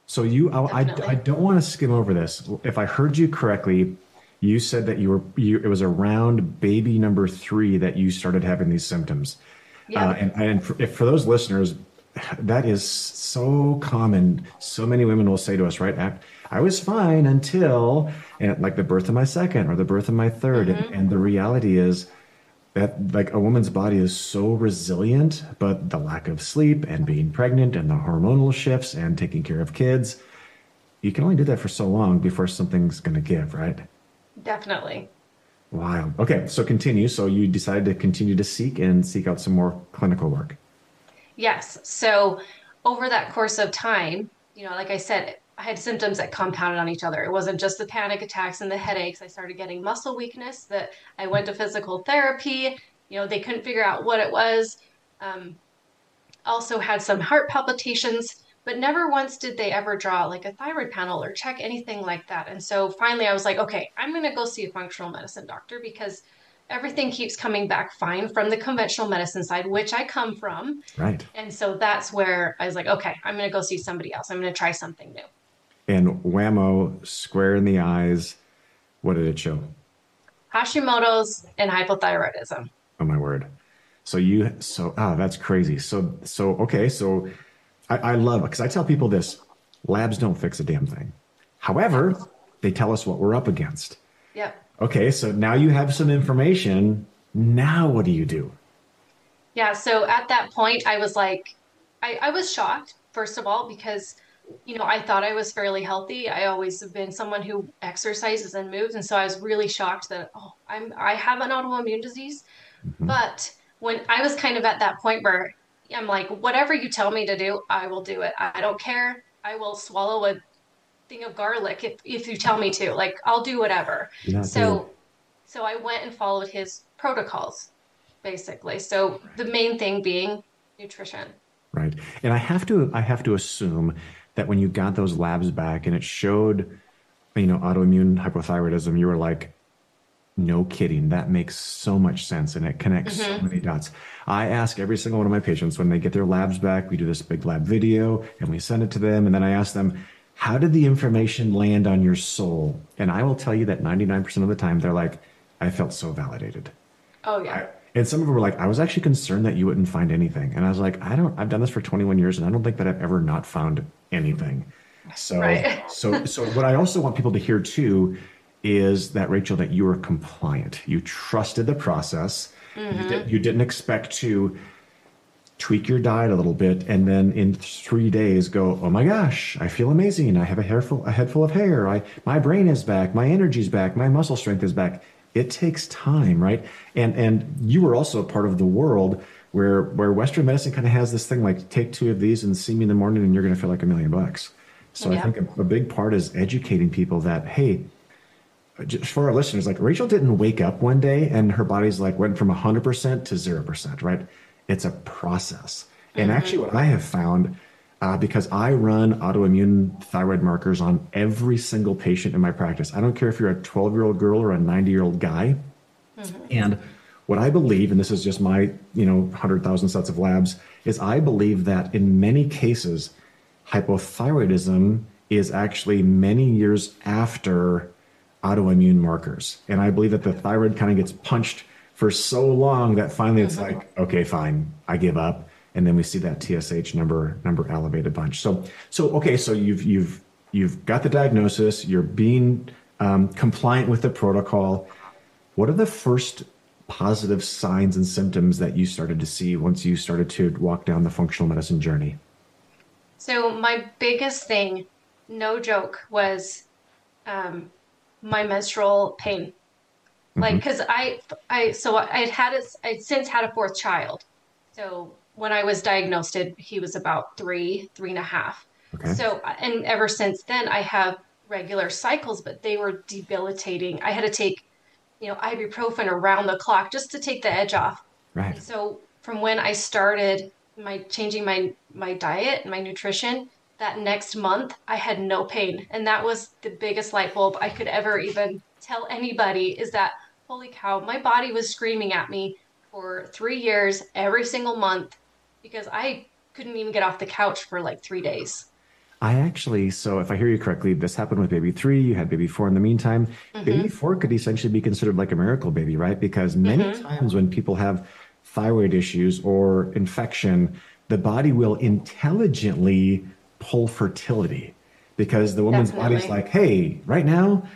So 0.06 0.24
you, 0.24 0.50
I, 0.52 0.82
I, 0.82 0.96
I 1.08 1.16
don't 1.16 1.40
want 1.40 1.62
to 1.62 1.70
skim 1.70 1.92
over 1.92 2.14
this. 2.14 2.50
If 2.64 2.78
I 2.78 2.86
heard 2.86 3.18
you 3.18 3.28
correctly, 3.28 3.98
you 4.40 4.60
said 4.60 4.86
that 4.86 5.00
you 5.00 5.10
were 5.10 5.22
you 5.36 5.60
it 5.60 5.68
was 5.68 5.82
around 5.82 6.60
baby 6.60 7.00
number 7.00 7.28
three 7.28 7.78
that 7.78 7.98
you 7.98 8.12
started 8.12 8.44
having 8.44 8.70
these 8.70 8.86
symptoms. 8.86 9.38
Yeah. 9.88 10.10
Uh, 10.10 10.14
and 10.14 10.32
and 10.36 10.64
for, 10.64 10.82
if, 10.82 10.96
for 10.96 11.06
those 11.06 11.26
listeners, 11.26 11.76
that 12.40 12.66
is 12.66 12.88
so 12.88 13.80
common. 13.82 14.46
So 14.60 14.86
many 14.86 15.06
women 15.06 15.30
will 15.30 15.38
say 15.38 15.56
to 15.56 15.66
us, 15.66 15.80
right? 15.80 16.14
I 16.50 16.60
was 16.62 16.80
fine 16.80 17.26
until 17.26 18.12
and 18.40 18.60
like 18.62 18.76
the 18.76 18.84
birth 18.84 19.08
of 19.08 19.14
my 19.14 19.24
second 19.24 19.70
or 19.70 19.76
the 19.76 19.86
birth 19.86 20.08
of 20.08 20.16
my 20.16 20.30
3rd 20.30 20.68
mm-hmm. 20.68 20.84
and, 20.84 20.96
and 20.96 21.10
the 21.10 21.18
reality 21.18 21.78
is 21.78 22.08
that 22.78 23.12
like 23.12 23.34
a 23.34 23.40
woman's 23.40 23.70
body 23.70 23.98
is 23.98 24.16
so 24.16 24.54
resilient, 24.54 25.44
but 25.58 25.90
the 25.90 25.98
lack 25.98 26.28
of 26.28 26.42
sleep 26.42 26.86
and 26.88 27.06
being 27.06 27.32
pregnant 27.32 27.76
and 27.76 27.90
the 27.90 27.96
hormonal 27.96 28.54
shifts 28.54 28.94
and 28.94 29.18
taking 29.18 29.42
care 29.42 29.60
of 29.60 29.74
kids, 29.74 30.22
you 31.02 31.12
can 31.12 31.24
only 31.24 31.36
do 31.36 31.44
that 31.46 31.60
for 31.60 31.70
so 31.70 31.88
long 31.88 32.20
before 32.20 32.46
something's 32.46 33.00
going 33.00 33.16
to 33.16 33.22
give, 33.22 33.56
right? 33.56 33.80
Definitely. 34.44 35.10
Wow. 35.72 36.14
Okay, 36.20 36.46
so 36.48 36.64
continue. 36.64 37.08
So 37.08 37.26
you 37.26 37.48
decided 37.48 37.86
to 37.86 37.96
continue 37.96 38.36
to 38.36 38.44
seek 38.44 38.78
and 38.78 39.06
seek 39.06 39.28
out 39.28 39.42
some 39.42 39.54
more 39.54 39.82
clinical 39.92 40.30
work. 40.30 40.56
Yes. 41.36 41.80
So 41.84 42.42
over 42.86 43.10
that 43.10 43.34
course 43.34 43.58
of 43.58 43.72
time, 43.72 44.30
you 44.56 44.66
know, 44.66 44.76
like 44.76 44.92
I 44.92 44.98
said, 44.98 45.38
I 45.58 45.64
had 45.64 45.80
symptoms 45.80 46.18
that 46.18 46.32
compounded 46.32 46.80
on 46.80 46.88
each 46.88 47.04
other. 47.04 47.24
It 47.24 47.32
wasn't 47.32 47.60
just 47.60 47.80
the 47.80 47.88
panic 47.88 48.22
attacks 48.22 48.62
and 48.62 48.72
the 48.72 48.78
headaches. 48.78 49.22
I 49.24 49.28
started 49.28 49.58
getting 49.58 49.82
muscle 49.82 50.16
weakness 50.16 50.66
that 50.66 50.92
I 51.18 51.26
went 51.26 51.48
to 51.48 51.54
physical 51.54 52.00
therapy. 52.00 52.78
You 53.10 53.20
know, 53.20 53.28
they 53.28 53.40
couldn't 53.40 53.64
figure 53.64 53.84
out 53.84 54.06
what 54.06 54.20
it 54.20 54.32
was. 54.32 54.78
Um, 55.20 55.56
also 56.46 56.78
had 56.78 57.02
some 57.02 57.20
heart 57.20 57.50
palpitations, 57.50 58.44
but 58.66 58.78
never 58.78 59.10
once 59.10 59.38
did 59.38 59.58
they 59.58 59.72
ever 59.72 59.98
draw 59.98 60.26
like 60.26 60.46
a 60.46 60.52
thyroid 60.54 60.92
panel 60.92 61.24
or 61.24 61.32
check 61.32 61.58
anything 61.60 62.02
like 62.02 62.28
that. 62.28 62.48
And 62.48 62.64
so 62.64 62.92
finally 62.92 63.26
I 63.26 63.34
was 63.34 63.44
like, 63.44 63.58
okay, 63.58 63.90
I'm 63.98 64.12
going 64.12 64.30
to 64.30 64.36
go 64.36 64.46
see 64.46 64.66
a 64.66 64.72
functional 64.72 65.10
medicine 65.10 65.48
doctor 65.48 65.80
because 65.82 66.22
everything 66.70 67.10
keeps 67.10 67.36
coming 67.36 67.68
back 67.68 67.94
fine 67.94 68.30
from 68.30 68.50
the 68.50 68.58
conventional 68.58 69.10
medicine 69.10 69.44
side, 69.44 69.66
which 69.66 69.94
I 69.94 70.06
come 70.06 70.36
from. 70.36 70.84
Right. 70.98 71.26
And 71.34 71.52
so 71.52 71.76
that's 71.76 72.14
where 72.14 72.56
I 72.60 72.68
was 72.68 72.76
like, 72.76 72.88
okay, 72.88 73.16
I'm 73.24 73.38
going 73.38 73.50
to 73.50 73.54
go 73.54 73.62
see 73.62 73.78
somebody 73.78 74.14
else. 74.14 74.30
I'm 74.30 74.40
going 74.40 74.54
to 74.54 74.58
try 74.58 74.72
something 74.72 75.12
new 75.14 75.24
and 75.88 76.24
whammo, 76.24 77.06
square 77.06 77.56
in 77.56 77.66
the 77.66 77.80
eyes. 77.80 78.36
What 79.02 79.16
did 79.16 79.26
it 79.26 79.40
show? 79.40 79.62
Hashimoto's 80.54 81.46
and 81.58 81.70
hypothyroidism. 81.70 82.70
Oh 83.00 83.06
my 83.06 83.18
word. 83.18 83.46
So 84.04 84.18
you 84.18 84.56
so 84.60 84.94
ah 84.98 85.16
that's 85.16 85.38
crazy. 85.38 85.78
So 85.78 86.18
so 86.24 86.52
okay, 86.58 86.90
so 86.90 87.30
I, 87.90 87.98
I 87.98 88.16
love 88.16 88.42
it 88.42 88.46
because 88.46 88.62
I 88.62 88.68
tell 88.68 88.84
people 88.84 89.08
this 89.08 89.40
labs 89.88 90.18
don't 90.18 90.36
fix 90.36 90.60
a 90.60 90.64
damn 90.64 90.88
thing. 90.88 91.12
However, 91.60 92.16
they 92.62 92.72
tell 92.72 92.92
us 92.92 93.06
what 93.06 93.20
we're 93.20 93.36
up 93.36 93.48
against. 93.48 93.98
Yep. 94.34 94.56
Okay, 94.82 95.12
so 95.12 95.32
now 95.32 95.54
you 95.54 95.70
have 95.70 95.94
some 95.94 96.10
information. 96.10 97.06
Now 97.34 97.90
what 97.90 98.06
do 98.06 98.12
you 98.12 98.26
do? 98.26 98.52
Yeah, 99.54 99.74
so 99.74 100.06
at 100.06 100.28
that 100.30 100.52
point 100.52 100.88
I 100.88 100.98
was 100.98 101.16
like 101.16 101.56
I, 102.02 102.18
I 102.22 102.30
was 102.30 102.52
shocked, 102.52 102.96
first 103.12 103.38
of 103.38 103.48
all, 103.48 103.68
because 103.68 104.16
you 104.66 104.78
know, 104.78 104.84
I 104.84 105.02
thought 105.02 105.24
I 105.24 105.34
was 105.34 105.52
fairly 105.52 105.84
healthy. 105.84 106.30
I 106.30 106.46
always 106.46 106.80
have 106.82 106.94
been 106.94 107.12
someone 107.12 107.42
who 107.42 107.68
exercises 107.82 108.54
and 108.54 108.72
moves, 108.72 108.96
and 108.96 109.04
so 109.04 109.16
I 109.16 109.24
was 109.24 109.40
really 109.40 109.68
shocked 109.68 110.10
that 110.10 110.32
oh, 110.36 110.54
I'm 110.68 110.94
I 110.98 111.16
have 111.16 111.42
an 111.42 111.52
autoimmune 111.52 112.02
disease. 112.02 112.44
Mm-hmm. 112.86 113.08
But 113.08 113.54
when 113.80 114.02
I 114.10 114.22
was 114.22 114.36
kind 114.36 114.58
of 114.58 114.64
at 114.64 114.80
that 114.80 115.00
point 115.00 115.24
where 115.24 115.54
I'm 115.94 116.08
like, 116.08 116.30
whatever 116.30 116.74
you 116.74 116.90
tell 116.90 117.12
me 117.12 117.26
to 117.26 117.38
do, 117.38 117.62
I 117.70 117.88
will 117.88 118.02
do 118.02 118.22
it. 118.22 118.34
I 118.40 118.62
don't 118.62 118.80
care 118.80 119.24
I 119.48 119.56
will 119.56 119.76
swallow 119.76 120.26
a 120.26 120.36
thing 121.08 121.24
of 121.24 121.34
garlic 121.34 121.84
if, 121.84 121.94
if 122.04 122.28
you 122.28 122.36
tell 122.36 122.58
me 122.58 122.70
to. 122.72 122.94
Like 122.94 123.16
I'll 123.26 123.44
do 123.44 123.60
whatever. 123.60 124.10
So 124.44 124.90
so 125.46 125.64
I 125.64 125.78
went 125.78 126.04
and 126.04 126.14
followed 126.14 126.50
his 126.50 126.84
protocols, 126.98 127.72
basically. 128.24 128.80
So 128.80 129.22
the 129.38 129.46
main 129.46 129.80
thing 129.80 130.02
being 130.02 130.44
nutrition. 130.78 131.30
Right. 131.72 131.94
And 132.24 132.34
I 132.34 132.38
have 132.38 132.66
to 132.66 132.92
I 132.94 133.02
have 133.02 133.24
to 133.24 133.36
assume 133.36 133.96
that 134.38 134.48
when 134.48 134.60
you 134.60 134.70
got 134.70 134.96
those 134.96 135.18
labs 135.18 135.50
back 135.50 135.88
and 135.88 135.96
it 135.96 136.04
showed, 136.04 136.80
you 137.36 137.48
know, 137.48 137.58
autoimmune 137.58 138.24
hypothyroidism, 138.24 138.98
you 138.98 139.08
were 139.08 139.18
like, 139.18 139.52
no 140.38 140.64
kidding. 140.66 141.10
That 141.10 141.32
makes 141.32 141.58
so 141.58 141.98
much 141.98 142.28
sense 142.28 142.56
and 142.56 142.64
it 142.64 142.78
connects 142.78 143.18
mm-hmm. 143.18 143.38
so 143.38 143.42
many 143.42 143.60
dots. 143.60 143.90
I 144.28 144.50
ask 144.50 144.78
every 144.78 144.96
single 144.96 145.18
one 145.18 145.26
of 145.26 145.32
my 145.32 145.40
patients 145.40 145.80
when 145.80 145.90
they 145.90 145.98
get 145.98 146.14
their 146.14 146.24
labs 146.24 146.60
back, 146.60 146.92
we 146.92 146.98
do 146.98 147.08
this 147.08 147.24
big 147.24 147.46
lab 147.46 147.64
video 147.64 148.24
and 148.40 148.50
we 148.50 148.60
send 148.60 148.84
it 148.84 148.92
to 148.92 149.00
them. 149.00 149.26
And 149.26 149.34
then 149.34 149.44
I 149.44 149.50
ask 149.50 149.74
them, 149.74 150.06
how 150.36 150.60
did 150.60 150.72
the 150.72 150.86
information 150.86 151.56
land 151.56 151.88
on 151.88 152.04
your 152.04 152.16
soul? 152.16 152.80
And 153.00 153.10
I 153.10 153.24
will 153.24 153.34
tell 153.34 153.56
you 153.56 153.66
that 153.66 153.82
99% 153.82 154.44
of 154.44 154.50
the 154.50 154.56
time, 154.56 154.80
they're 154.80 154.94
like, 154.94 155.18
I 155.60 155.72
felt 155.72 155.94
so 155.94 156.12
validated. 156.12 156.70
Oh, 157.24 157.42
yeah. 157.44 157.66
And 157.96 158.08
some 158.08 158.22
of 158.22 158.28
them 158.28 158.36
were 158.36 158.42
like, 158.42 158.58
I 158.60 158.68
was 158.68 158.80
actually 158.80 159.04
concerned 159.04 159.46
that 159.46 159.56
you 159.56 159.66
wouldn't 159.66 159.88
find 159.88 160.12
anything. 160.12 160.54
And 160.56 160.66
I 160.66 160.70
was 160.70 160.80
like, 160.80 161.02
I 161.02 161.16
don't, 161.16 161.38
I've 161.40 161.50
done 161.50 161.62
this 161.62 161.70
for 161.70 161.82
21 161.82 162.20
years 162.20 162.38
and 162.38 162.46
I 162.46 162.52
don't 162.52 162.64
think 162.64 162.78
that 162.78 162.88
I've 162.88 163.02
ever 163.02 163.22
not 163.22 163.46
found 163.46 163.86
anything. 164.12 164.72
So, 165.16 165.40
right. 165.40 165.84
so, 165.92 166.26
so 166.26 166.46
what 166.52 166.66
I 166.66 166.76
also 166.76 167.02
want 167.02 167.16
people 167.16 167.32
to 167.32 167.40
hear 167.40 167.60
too 167.60 168.18
is 168.64 169.12
that 169.14 169.30
Rachael, 169.30 169.58
that 169.58 169.72
you 169.72 169.86
were 169.86 169.98
compliant. 169.98 170.82
You 170.86 171.02
trusted 171.02 171.66
the 171.66 171.76
process. 171.76 172.54
Mm-hmm. 172.76 173.02
You, 173.02 173.10
did, 173.10 173.32
you 173.32 173.40
didn't 173.40 173.62
expect 173.62 174.12
to 174.18 174.58
tweak 175.58 175.88
your 175.88 176.00
diet 176.00 176.32
a 176.32 176.36
little 176.36 176.54
bit, 176.54 176.84
and 176.88 177.08
then 177.08 177.32
in 177.32 177.54
three 177.56 178.10
days 178.10 178.48
go, 178.48 178.80
oh 178.82 178.90
my 178.90 179.04
gosh, 179.04 179.58
I 179.60 179.68
feel 179.68 179.90
amazing. 179.90 180.38
I 180.38 180.44
have 180.44 180.60
a 180.60 180.64
hair 180.64 180.82
full, 180.82 181.06
a 181.06 181.12
head 181.12 181.32
full 181.32 181.44
of 181.44 181.52
hair. 181.52 181.88
I, 181.88 182.04
my 182.26 182.40
brain 182.40 182.68
is 182.68 182.84
back. 182.84 183.16
My 183.16 183.28
energy's 183.28 183.70
back. 183.70 183.96
My 183.96 184.08
muscle 184.08 184.36
strength 184.36 184.64
is 184.64 184.74
back. 184.74 185.04
It 185.38 185.50
takes 185.50 185.88
time, 185.88 186.42
right? 186.44 186.66
And 186.96 187.16
and 187.16 187.58
you 187.62 187.82
were 187.82 187.96
also 187.96 188.20
a 188.20 188.24
part 188.24 188.46
of 188.46 188.58
the 188.58 188.66
world 188.66 189.24
where 189.52 189.84
where 189.84 190.12
Western 190.12 190.46
medicine 190.46 190.72
kind 190.72 190.86
of 190.86 190.94
has 190.94 191.12
this 191.12 191.26
thing 191.26 191.44
like 191.44 191.70
take 191.70 191.94
two 191.94 192.10
of 192.12 192.20
these 192.20 192.44
and 192.44 192.56
see 192.56 192.74
me 192.76 192.84
in 192.84 192.90
the 192.90 192.96
morning, 192.96 193.24
and 193.24 193.34
you're 193.34 193.44
going 193.44 193.56
to 193.56 193.60
feel 193.60 193.70
like 193.70 193.84
a 193.84 193.86
million 193.86 194.12
bucks. 194.12 194.52
So 194.94 195.12
yeah. 195.12 195.20
I 195.20 195.22
think 195.22 195.38
a, 195.58 195.62
a 195.62 195.64
big 195.64 195.90
part 195.90 196.14
is 196.14 196.36
educating 196.36 196.90
people 196.90 197.20
that 197.22 197.48
hey, 197.48 197.86
just 198.86 199.12
for 199.12 199.28
our 199.28 199.34
listeners, 199.34 199.66
like 199.66 199.80
Rachael 199.80 200.08
didn't 200.08 200.38
wake 200.38 200.62
up 200.62 200.82
one 200.82 201.00
day 201.00 201.30
and 201.30 201.52
her 201.52 201.64
body's 201.64 202.00
like 202.00 202.20
went 202.20 202.38
from 202.38 202.50
100% 202.50 203.26
to 203.26 203.36
0%, 203.36 204.02
right? 204.02 204.28
It's 204.68 204.86
a 204.86 204.92
process. 204.92 205.88
And 206.16 206.30
mm-hmm. 206.30 206.38
actually, 206.38 206.58
what 206.60 206.76
I 206.76 206.84
have 206.86 207.04
found, 207.04 207.56
uh, 208.02 208.18
because 208.18 208.48
I 208.52 208.74
run 208.74 209.20
autoimmune 209.20 210.04
thyroid 210.04 210.44
markers 210.44 210.82
on 210.82 211.08
every 211.14 211.58
single 211.58 211.96
patient 211.96 212.36
in 212.36 212.42
my 212.42 212.52
practice, 212.52 212.94
I 212.94 213.02
don't 213.02 213.14
care 213.14 213.30
if 213.30 213.40
you're 213.40 213.50
a 213.50 213.62
12 213.62 213.94
year 213.94 214.04
old 214.04 214.20
girl 214.20 214.40
or 214.40 214.52
a 214.52 214.60
90 214.60 214.92
year 214.92 215.04
old 215.04 215.20
guy. 215.20 215.56
Mm-hmm. 216.18 216.46
And 216.52 216.80
what 217.26 217.40
I 217.40 217.50
believe, 217.50 217.92
and 217.92 218.00
this 218.00 218.12
is 218.12 218.24
just 218.24 218.40
my, 218.40 218.72
you 218.94 219.06
know, 219.06 219.22
100,000 219.22 219.90
sets 219.90 220.10
of 220.10 220.18
labs, 220.18 220.58
is 220.86 221.00
I 221.00 221.20
believe 221.20 221.66
that 221.66 221.94
in 221.94 222.20
many 222.20 222.48
cases, 222.48 223.12
hypothyroidism 223.70 225.04
is 225.30 225.52
actually 225.52 226.02
many 226.02 226.50
years 226.50 226.96
after 227.04 227.92
autoimmune 228.44 228.96
markers. 228.96 229.58
And 229.68 229.82
I 229.82 229.92
believe 229.92 230.12
that 230.12 230.24
the 230.24 230.34
thyroid 230.34 230.78
kind 230.78 230.92
of 230.92 230.98
gets 230.98 231.12
punched 231.12 231.64
for 231.94 232.12
so 232.12 232.48
long 232.48 232.96
that 232.96 233.12
finally 233.12 233.42
it's 233.42 233.56
mm-hmm. 233.56 233.80
like, 233.80 233.98
okay, 233.98 234.24
fine, 234.24 234.72
I 234.88 234.98
give 234.98 235.18
up. 235.18 235.50
And 235.78 235.88
then 235.88 235.96
we 235.96 236.04
see 236.04 236.20
that 236.20 236.42
TSH 236.42 236.96
number 236.96 237.38
number 237.46 237.70
elevate 237.72 238.06
a 238.06 238.10
bunch. 238.10 238.42
So 238.42 238.64
so 238.90 239.12
okay, 239.18 239.38
so 239.38 239.54
you've 239.54 239.84
you've 239.84 240.22
you've 240.52 240.86
got 240.86 241.04
the 241.04 241.10
diagnosis, 241.10 241.86
you're 241.86 242.02
being 242.02 242.70
um, 243.00 243.30
compliant 243.30 243.88
with 243.88 244.02
the 244.02 244.10
protocol. 244.10 244.90
What 245.56 245.70
are 245.70 245.74
the 245.74 245.86
first 245.86 246.44
positive 246.88 247.44
signs 247.44 247.96
and 247.96 248.06
symptoms 248.06 248.58
that 248.60 248.76
you 248.76 248.86
started 248.86 249.20
to 249.20 249.26
see 249.26 249.56
once 249.56 249.86
you 249.86 249.96
started 249.96 250.30
to 250.32 250.50
walk 250.60 250.86
down 250.86 251.04
the 251.04 251.10
functional 251.10 251.48
medicine 251.48 251.80
journey? 251.80 252.18
So 253.18 253.50
my 253.52 253.86
biggest 254.00 254.48
thing, 254.48 254.86
no 255.28 255.60
joke, 255.60 256.06
was 256.10 256.64
um, 257.26 257.72
my 258.22 258.44
menstrual 258.44 259.12
pain 259.20 259.54
like 260.38 260.56
because 260.56 260.80
mm-hmm. 260.80 260.92
i 260.92 261.20
i 261.50 261.72
so 261.72 261.98
i 261.98 262.06
had 262.06 262.30
had 262.30 262.54
it 262.54 262.64
i'd 262.84 263.02
since 263.02 263.28
had 263.28 263.44
a 263.44 263.52
fourth 263.54 263.76
child 263.76 264.24
so 264.72 265.12
when 265.38 265.54
i 265.54 265.64
was 265.64 265.82
diagnosed 265.82 266.36
he 266.58 266.80
was 266.80 266.96
about 266.96 267.38
three 267.38 267.90
three 267.96 268.10
and 268.10 268.20
a 268.20 268.24
half. 268.24 268.66
Okay. 268.96 269.14
so 269.14 269.40
uh, 269.46 269.54
and 269.60 269.86
ever 269.86 270.08
since 270.08 270.44
then 270.44 270.68
i 270.68 270.82
have 270.82 271.18
regular 271.48 271.90
cycles 271.90 272.42
but 272.42 272.62
they 272.62 272.76
were 272.76 273.04
debilitating. 273.08 274.02
I 274.02 274.12
had 274.12 274.26
to 274.26 274.30
take 274.30 274.66
you 275.22 275.30
know 275.30 275.36
ibuprofen 275.36 276.08
around 276.08 276.48
the 276.48 276.58
clock 276.58 276.92
just 276.92 277.12
to 277.12 277.20
take 277.20 277.42
the 277.42 277.52
edge 277.52 277.74
off. 277.74 278.04
Right. 278.34 278.56
And 278.56 278.64
so 278.64 279.00
from 279.22 279.42
when 279.42 279.60
i 279.60 279.72
started 279.72 280.52
my 280.78 281.00
changing 281.16 281.46
my 281.46 281.74
my 281.94 282.14
diet 282.14 282.62
and 282.64 282.72
my 282.72 282.82
nutrition 282.82 283.50
that 283.78 284.00
next 284.00 284.36
month 284.36 284.74
i 284.88 284.96
had 284.96 285.22
no 285.22 285.46
pain. 285.46 285.86
And 285.92 286.06
that 286.08 286.24
was 286.24 286.50
the 286.62 286.72
biggest 286.72 287.14
light 287.14 287.34
bulb 287.34 287.58
i 287.62 287.70
could 287.70 287.88
ever 287.88 288.20
even 288.20 288.62
tell 288.82 289.08
anybody 289.10 289.80
is 289.80 289.92
that 289.92 290.14
holy 290.48 290.70
cow, 290.70 291.00
my 291.00 291.20
body 291.20 291.52
was 291.52 291.70
screaming 291.70 292.14
at 292.14 292.30
me 292.30 292.58
for 292.92 293.30
three 293.34 293.60
years, 293.60 294.04
every 294.16 294.46
single 294.46 294.76
month, 294.76 295.18
because 295.72 295.88
I 295.92 296.26
couldn't 296.54 296.76
even 296.76 296.92
get 296.92 297.04
off 297.04 297.20
the 297.20 297.26
couch 297.26 297.64
for 297.66 297.82
like 297.82 298.02
three 298.02 298.22
days. 298.22 298.66
I 299.22 299.34
actually, 299.34 299.90
so 299.90 300.20
if 300.20 300.30
I 300.30 300.38
hear 300.38 300.48
you 300.48 300.60
correctly, 300.60 300.94
this 300.94 301.16
happened 301.16 301.40
with 301.40 301.50
baby 301.50 301.72
three, 301.72 302.02
you 302.02 302.14
had 302.14 302.30
baby 302.30 302.48
four 302.48 302.68
in 302.68 302.74
the 302.74 302.80
meantime. 302.80 303.28
Mm-hmm. 303.56 303.64
Baby 303.66 303.88
four 303.88 304.16
could 304.16 304.32
essentially 304.32 304.72
be 304.72 304.82
considered 304.82 305.18
like 305.18 305.32
a 305.32 305.36
miracle 305.36 305.72
baby, 305.72 305.98
right? 305.98 306.20
Because 306.20 306.56
many 306.56 306.84
mm-hmm. 306.84 307.02
times 307.02 307.34
when 307.34 307.50
people 307.50 307.76
have 307.76 308.08
thyroid 308.44 308.94
issues 308.94 309.44
or 309.44 309.92
infection, 309.94 310.80
the 311.08 311.18
body 311.18 311.52
will 311.52 311.76
intelligently 311.76 313.26
pull 313.60 313.88
fertility 313.88 314.76
because 315.16 315.56
the 315.56 315.64
woman's 315.64 315.90
Definitely. 315.90 316.16
body's 316.16 316.30
like, 316.30 316.50
hey, 316.50 317.02
right 317.06 317.26
now, 317.26 317.68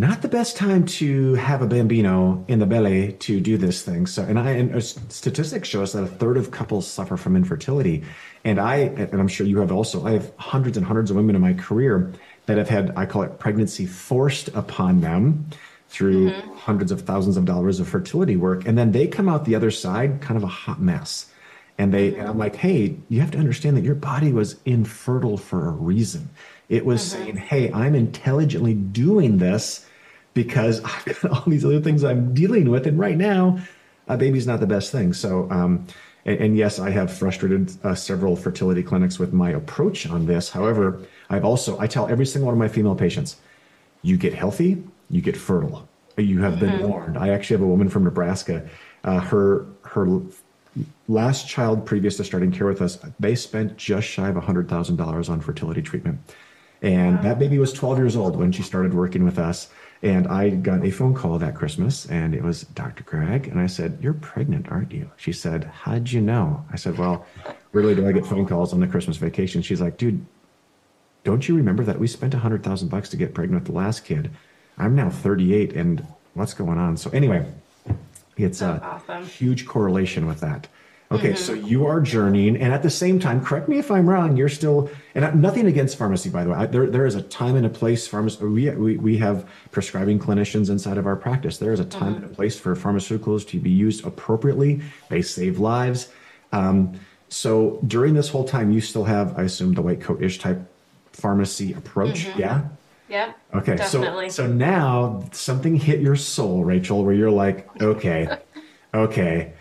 not 0.00 0.22
the 0.22 0.28
best 0.28 0.56
time 0.56 0.86
to 0.86 1.34
have 1.34 1.60
a 1.60 1.66
bambino 1.66 2.44
in 2.46 2.60
the 2.60 2.66
belly 2.66 3.14
to 3.14 3.40
do 3.40 3.58
this 3.58 3.82
thing. 3.82 4.06
So, 4.06 4.22
and 4.22 4.38
I 4.38 4.52
and 4.52 4.82
statistics 4.82 5.68
show 5.68 5.82
us 5.82 5.92
that 5.92 6.04
a 6.04 6.06
third 6.06 6.36
of 6.36 6.52
couples 6.52 6.86
suffer 6.86 7.16
from 7.16 7.34
infertility, 7.34 8.04
and 8.44 8.60
I 8.60 8.76
and 8.76 9.14
I'm 9.14 9.26
sure 9.26 9.44
you 9.44 9.58
have 9.58 9.72
also. 9.72 10.06
I 10.06 10.12
have 10.12 10.32
hundreds 10.36 10.76
and 10.76 10.86
hundreds 10.86 11.10
of 11.10 11.16
women 11.16 11.34
in 11.34 11.42
my 11.42 11.52
career 11.52 12.12
that 12.46 12.58
have 12.58 12.68
had 12.68 12.96
I 12.96 13.06
call 13.06 13.22
it 13.22 13.40
pregnancy 13.40 13.86
forced 13.86 14.48
upon 14.54 15.00
them 15.00 15.46
through 15.88 16.30
mm-hmm. 16.30 16.54
hundreds 16.54 16.92
of 16.92 17.00
thousands 17.02 17.36
of 17.36 17.44
dollars 17.44 17.80
of 17.80 17.88
fertility 17.88 18.36
work, 18.36 18.68
and 18.68 18.78
then 18.78 18.92
they 18.92 19.08
come 19.08 19.28
out 19.28 19.46
the 19.46 19.56
other 19.56 19.72
side 19.72 20.20
kind 20.20 20.36
of 20.36 20.44
a 20.44 20.48
hot 20.48 20.80
mess. 20.80 21.26
And 21.76 21.94
they, 21.94 22.16
and 22.16 22.26
I'm 22.26 22.38
like, 22.38 22.56
hey, 22.56 22.96
you 23.08 23.20
have 23.20 23.30
to 23.30 23.38
understand 23.38 23.76
that 23.76 23.84
your 23.84 23.94
body 23.94 24.32
was 24.32 24.56
infertile 24.64 25.36
for 25.36 25.68
a 25.68 25.70
reason. 25.70 26.28
It 26.68 26.84
was 26.84 27.00
mm-hmm. 27.02 27.22
saying, 27.22 27.36
hey, 27.36 27.72
I'm 27.72 27.94
intelligently 27.94 28.74
doing 28.74 29.38
this 29.38 29.86
because 30.34 30.80
I've 30.84 31.04
got 31.04 31.30
all 31.30 31.44
these 31.46 31.64
other 31.64 31.80
things 31.80 32.04
I'm 32.04 32.34
dealing 32.34 32.70
with. 32.70 32.86
And 32.86 32.98
right 32.98 33.16
now, 33.16 33.58
a 34.08 34.16
baby's 34.16 34.46
not 34.46 34.60
the 34.60 34.66
best 34.66 34.92
thing. 34.92 35.12
So, 35.12 35.50
um, 35.50 35.86
and, 36.24 36.40
and, 36.40 36.56
yes, 36.56 36.78
I 36.78 36.90
have 36.90 37.12
frustrated 37.12 37.72
uh, 37.84 37.94
several 37.94 38.36
fertility 38.36 38.82
clinics 38.82 39.18
with 39.18 39.32
my 39.32 39.50
approach 39.50 40.06
on 40.08 40.26
this. 40.26 40.50
However, 40.50 41.00
I've 41.30 41.44
also, 41.44 41.78
I 41.78 41.86
tell 41.86 42.08
every 42.08 42.26
single 42.26 42.46
one 42.46 42.54
of 42.54 42.58
my 42.58 42.68
female 42.68 42.94
patients, 42.94 43.36
you 44.02 44.16
get 44.16 44.34
healthy, 44.34 44.82
you 45.10 45.20
get 45.20 45.36
fertile. 45.36 45.88
You 46.16 46.40
have 46.42 46.58
been 46.58 46.70
mm-hmm. 46.70 46.88
warned. 46.88 47.18
I 47.18 47.28
actually 47.28 47.54
have 47.54 47.62
a 47.62 47.68
woman 47.68 47.88
from 47.88 48.04
Nebraska. 48.04 48.68
Uh, 49.04 49.20
her 49.20 49.66
her 49.84 50.20
last 51.08 51.48
child 51.48 51.86
previous 51.86 52.16
to 52.16 52.24
starting 52.24 52.52
care 52.52 52.66
with 52.66 52.82
us, 52.82 52.98
they 53.18 53.34
spent 53.34 53.76
just 53.76 54.06
shy 54.06 54.28
of 54.28 54.36
$100,000 54.36 55.30
on 55.30 55.40
fertility 55.40 55.82
treatment. 55.82 56.18
And 56.82 57.16
wow. 57.16 57.22
that 57.22 57.38
baby 57.38 57.58
was 57.58 57.72
12 57.72 57.98
years 57.98 58.16
old 58.16 58.36
when 58.36 58.52
she 58.52 58.62
started 58.62 58.94
working 58.94 59.24
with 59.24 59.38
us. 59.38 59.70
And 60.02 60.28
I 60.28 60.50
got 60.50 60.84
a 60.84 60.90
phone 60.90 61.14
call 61.14 61.38
that 61.38 61.56
Christmas 61.56 62.06
and 62.06 62.34
it 62.34 62.42
was 62.42 62.62
Dr. 62.62 63.02
Greg. 63.02 63.48
And 63.48 63.58
I 63.58 63.66
said, 63.66 63.98
You're 64.00 64.14
pregnant, 64.14 64.70
aren't 64.70 64.92
you? 64.92 65.10
She 65.16 65.32
said, 65.32 65.64
How'd 65.64 66.10
you 66.10 66.20
know? 66.20 66.64
I 66.72 66.76
said, 66.76 66.98
Well, 66.98 67.26
rarely 67.72 67.94
do 67.94 68.06
I 68.06 68.12
get 68.12 68.26
phone 68.26 68.46
calls 68.46 68.72
on 68.72 68.80
the 68.80 68.86
Christmas 68.86 69.16
vacation. 69.16 69.60
She's 69.60 69.80
like, 69.80 69.96
Dude, 69.96 70.24
don't 71.24 71.48
you 71.48 71.56
remember 71.56 71.82
that 71.84 71.98
we 71.98 72.06
spent 72.06 72.34
a 72.34 72.38
hundred 72.38 72.62
thousand 72.62 72.88
bucks 72.88 73.08
to 73.10 73.16
get 73.16 73.34
pregnant 73.34 73.62
with 73.62 73.72
the 73.72 73.78
last 73.78 74.04
kid? 74.04 74.30
I'm 74.78 74.94
now 74.94 75.10
38 75.10 75.72
and 75.72 76.06
what's 76.34 76.54
going 76.54 76.78
on? 76.78 76.96
So 76.96 77.10
anyway, 77.10 77.44
it's 78.36 78.62
a 78.62 78.80
awesome. 78.82 79.24
huge 79.26 79.66
correlation 79.66 80.26
with 80.26 80.40
that. 80.40 80.68
Okay, 81.10 81.32
mm-hmm. 81.32 81.36
so 81.36 81.54
you 81.54 81.86
are 81.86 82.00
journeying, 82.00 82.56
and 82.56 82.72
at 82.72 82.82
the 82.82 82.90
same 82.90 83.18
time, 83.18 83.42
correct 83.42 83.68
me 83.68 83.78
if 83.78 83.90
I'm 83.90 84.08
wrong. 84.08 84.36
You're 84.36 84.50
still, 84.50 84.90
and 85.14 85.40
nothing 85.40 85.66
against 85.66 85.96
pharmacy, 85.96 86.28
by 86.28 86.44
the 86.44 86.50
way. 86.50 86.56
I, 86.56 86.66
there, 86.66 86.86
there 86.86 87.06
is 87.06 87.14
a 87.14 87.22
time 87.22 87.56
and 87.56 87.64
a 87.64 87.70
place. 87.70 88.06
Pharmacy, 88.06 88.44
we, 88.44 88.70
we 88.70 88.96
we 88.98 89.18
have 89.18 89.48
prescribing 89.70 90.18
clinicians 90.18 90.68
inside 90.68 90.98
of 90.98 91.06
our 91.06 91.16
practice. 91.16 91.58
There 91.58 91.72
is 91.72 91.80
a 91.80 91.84
time 91.84 92.14
mm-hmm. 92.14 92.24
and 92.24 92.32
a 92.32 92.34
place 92.34 92.58
for 92.58 92.76
pharmaceuticals 92.76 93.46
to 93.48 93.58
be 93.58 93.70
used 93.70 94.04
appropriately. 94.04 94.82
They 95.08 95.22
save 95.22 95.58
lives. 95.58 96.08
Um, 96.52 96.98
So 97.30 97.78
during 97.86 98.14
this 98.14 98.30
whole 98.30 98.44
time, 98.44 98.72
you 98.72 98.80
still 98.80 99.04
have, 99.04 99.38
I 99.38 99.42
assume, 99.42 99.74
the 99.74 99.82
white 99.82 100.00
coat 100.00 100.22
ish 100.22 100.38
type 100.38 100.60
pharmacy 101.12 101.74
approach. 101.74 102.24
Mm-hmm. 102.24 102.40
Yeah. 102.40 102.62
Yeah. 103.08 103.32
Okay. 103.52 103.76
Definitely. 103.76 104.30
So 104.30 104.46
so 104.46 104.52
now 104.52 105.24
something 105.32 105.76
hit 105.76 106.00
your 106.00 106.16
soul, 106.16 106.64
Rachael, 106.64 107.04
where 107.04 107.14
you're 107.14 107.30
like, 107.30 107.68
okay, 107.82 108.38
okay. 108.94 109.52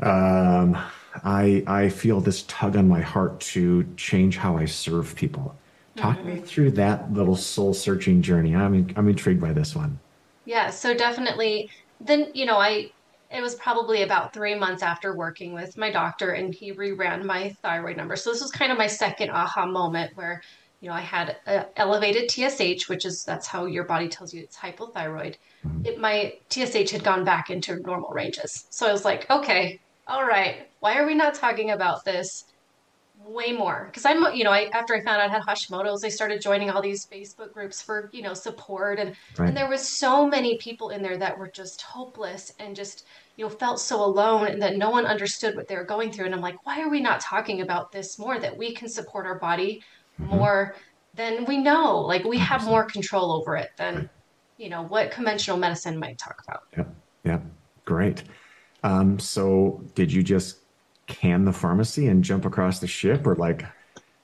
Um, 0.00 0.76
I 1.24 1.62
I 1.66 1.88
feel 1.88 2.20
this 2.20 2.42
tug 2.42 2.76
on 2.76 2.88
my 2.88 3.00
heart 3.00 3.40
to 3.40 3.86
change 3.96 4.36
how 4.36 4.56
I 4.56 4.66
serve 4.66 5.14
people. 5.16 5.56
Talk 5.96 6.18
mm-hmm. 6.18 6.34
me 6.34 6.40
through 6.40 6.72
that 6.72 7.12
little 7.12 7.36
soul 7.36 7.72
searching 7.72 8.20
journey. 8.20 8.54
I'm 8.54 8.88
I'm 8.96 9.08
intrigued 9.08 9.40
by 9.40 9.52
this 9.52 9.74
one. 9.74 9.98
Yeah. 10.44 10.70
So 10.70 10.94
definitely. 10.94 11.70
Then 12.00 12.30
you 12.34 12.44
know 12.44 12.58
I 12.58 12.90
it 13.30 13.40
was 13.40 13.54
probably 13.56 14.02
about 14.02 14.32
three 14.32 14.54
months 14.54 14.82
after 14.82 15.14
working 15.14 15.52
with 15.52 15.76
my 15.76 15.90
doctor 15.90 16.32
and 16.32 16.54
he 16.54 16.72
reran 16.72 17.24
my 17.24 17.50
thyroid 17.62 17.96
number. 17.96 18.16
So 18.16 18.30
this 18.30 18.40
was 18.40 18.50
kind 18.50 18.70
of 18.70 18.78
my 18.78 18.86
second 18.86 19.30
aha 19.30 19.66
moment 19.66 20.16
where, 20.16 20.42
you 20.80 20.88
know, 20.88 20.94
I 20.94 21.00
had 21.00 21.36
elevated 21.76 22.30
TSH, 22.30 22.88
which 22.88 23.04
is 23.04 23.24
that's 23.24 23.46
how 23.46 23.66
your 23.66 23.84
body 23.84 24.08
tells 24.08 24.32
you 24.32 24.42
it's 24.42 24.56
hypothyroid. 24.56 25.36
Mm-hmm. 25.66 25.86
It, 25.86 25.98
my 25.98 26.34
TSH 26.50 26.90
had 26.90 27.02
gone 27.02 27.24
back 27.24 27.50
into 27.50 27.80
normal 27.80 28.10
ranges. 28.10 28.66
So 28.70 28.86
I 28.86 28.92
was 28.92 29.04
like, 29.04 29.28
okay, 29.28 29.80
all 30.08 30.26
right, 30.26 30.68
why 30.80 30.98
are 30.98 31.06
we 31.06 31.14
not 31.14 31.34
talking 31.34 31.70
about 31.70 32.04
this 32.04 32.44
way 33.24 33.50
more 33.50 33.86
because 33.86 34.04
I'm, 34.04 34.34
you 34.34 34.44
know, 34.44 34.50
I 34.50 34.68
after 34.72 34.94
I 34.94 35.02
found 35.02 35.20
out 35.20 35.30
I 35.30 35.32
had 35.32 35.42
Hashimoto's, 35.42 36.04
I 36.04 36.08
started 36.08 36.40
joining 36.40 36.70
all 36.70 36.82
these 36.82 37.06
Facebook 37.06 37.52
groups 37.52 37.80
for, 37.80 38.10
you 38.12 38.22
know, 38.22 38.34
support 38.34 38.98
and 38.98 39.14
right. 39.38 39.48
and 39.48 39.56
there 39.56 39.68
was 39.68 39.86
so 39.86 40.26
many 40.26 40.58
people 40.58 40.90
in 40.90 41.02
there 41.02 41.16
that 41.16 41.36
were 41.36 41.48
just 41.48 41.82
hopeless 41.82 42.52
and 42.58 42.76
just, 42.76 43.06
you 43.36 43.44
know, 43.44 43.48
felt 43.48 43.80
so 43.80 44.04
alone 44.04 44.46
and 44.48 44.62
that 44.62 44.76
no 44.76 44.90
one 44.90 45.06
understood 45.06 45.56
what 45.56 45.66
they 45.66 45.76
were 45.76 45.84
going 45.84 46.12
through. 46.12 46.26
And 46.26 46.34
I'm 46.34 46.40
like, 46.40 46.64
why 46.66 46.82
are 46.82 46.90
we 46.90 47.00
not 47.00 47.20
talking 47.20 47.62
about 47.62 47.90
this 47.90 48.18
more? 48.18 48.38
That 48.38 48.56
we 48.56 48.74
can 48.74 48.88
support 48.88 49.26
our 49.26 49.38
body 49.38 49.82
mm-hmm. 50.20 50.36
more 50.36 50.76
than 51.14 51.44
we 51.46 51.58
know. 51.58 51.98
Like 52.00 52.24
we 52.24 52.38
have 52.38 52.64
more 52.64 52.84
control 52.84 53.32
over 53.32 53.56
it 53.56 53.70
than, 53.76 54.10
you 54.58 54.68
know, 54.68 54.82
what 54.82 55.10
conventional 55.10 55.56
medicine 55.56 55.98
might 55.98 56.18
talk 56.18 56.42
about. 56.46 56.64
Yeah. 56.76 56.84
Yeah. 57.24 57.40
Great. 57.84 58.24
Um, 58.86 59.18
so 59.18 59.82
did 59.96 60.12
you 60.12 60.22
just 60.22 60.58
can 61.08 61.44
the 61.44 61.52
pharmacy 61.52 62.06
and 62.06 62.22
jump 62.22 62.44
across 62.44 62.78
the 62.78 62.86
ship 62.86 63.26
or 63.26 63.34
like 63.34 63.64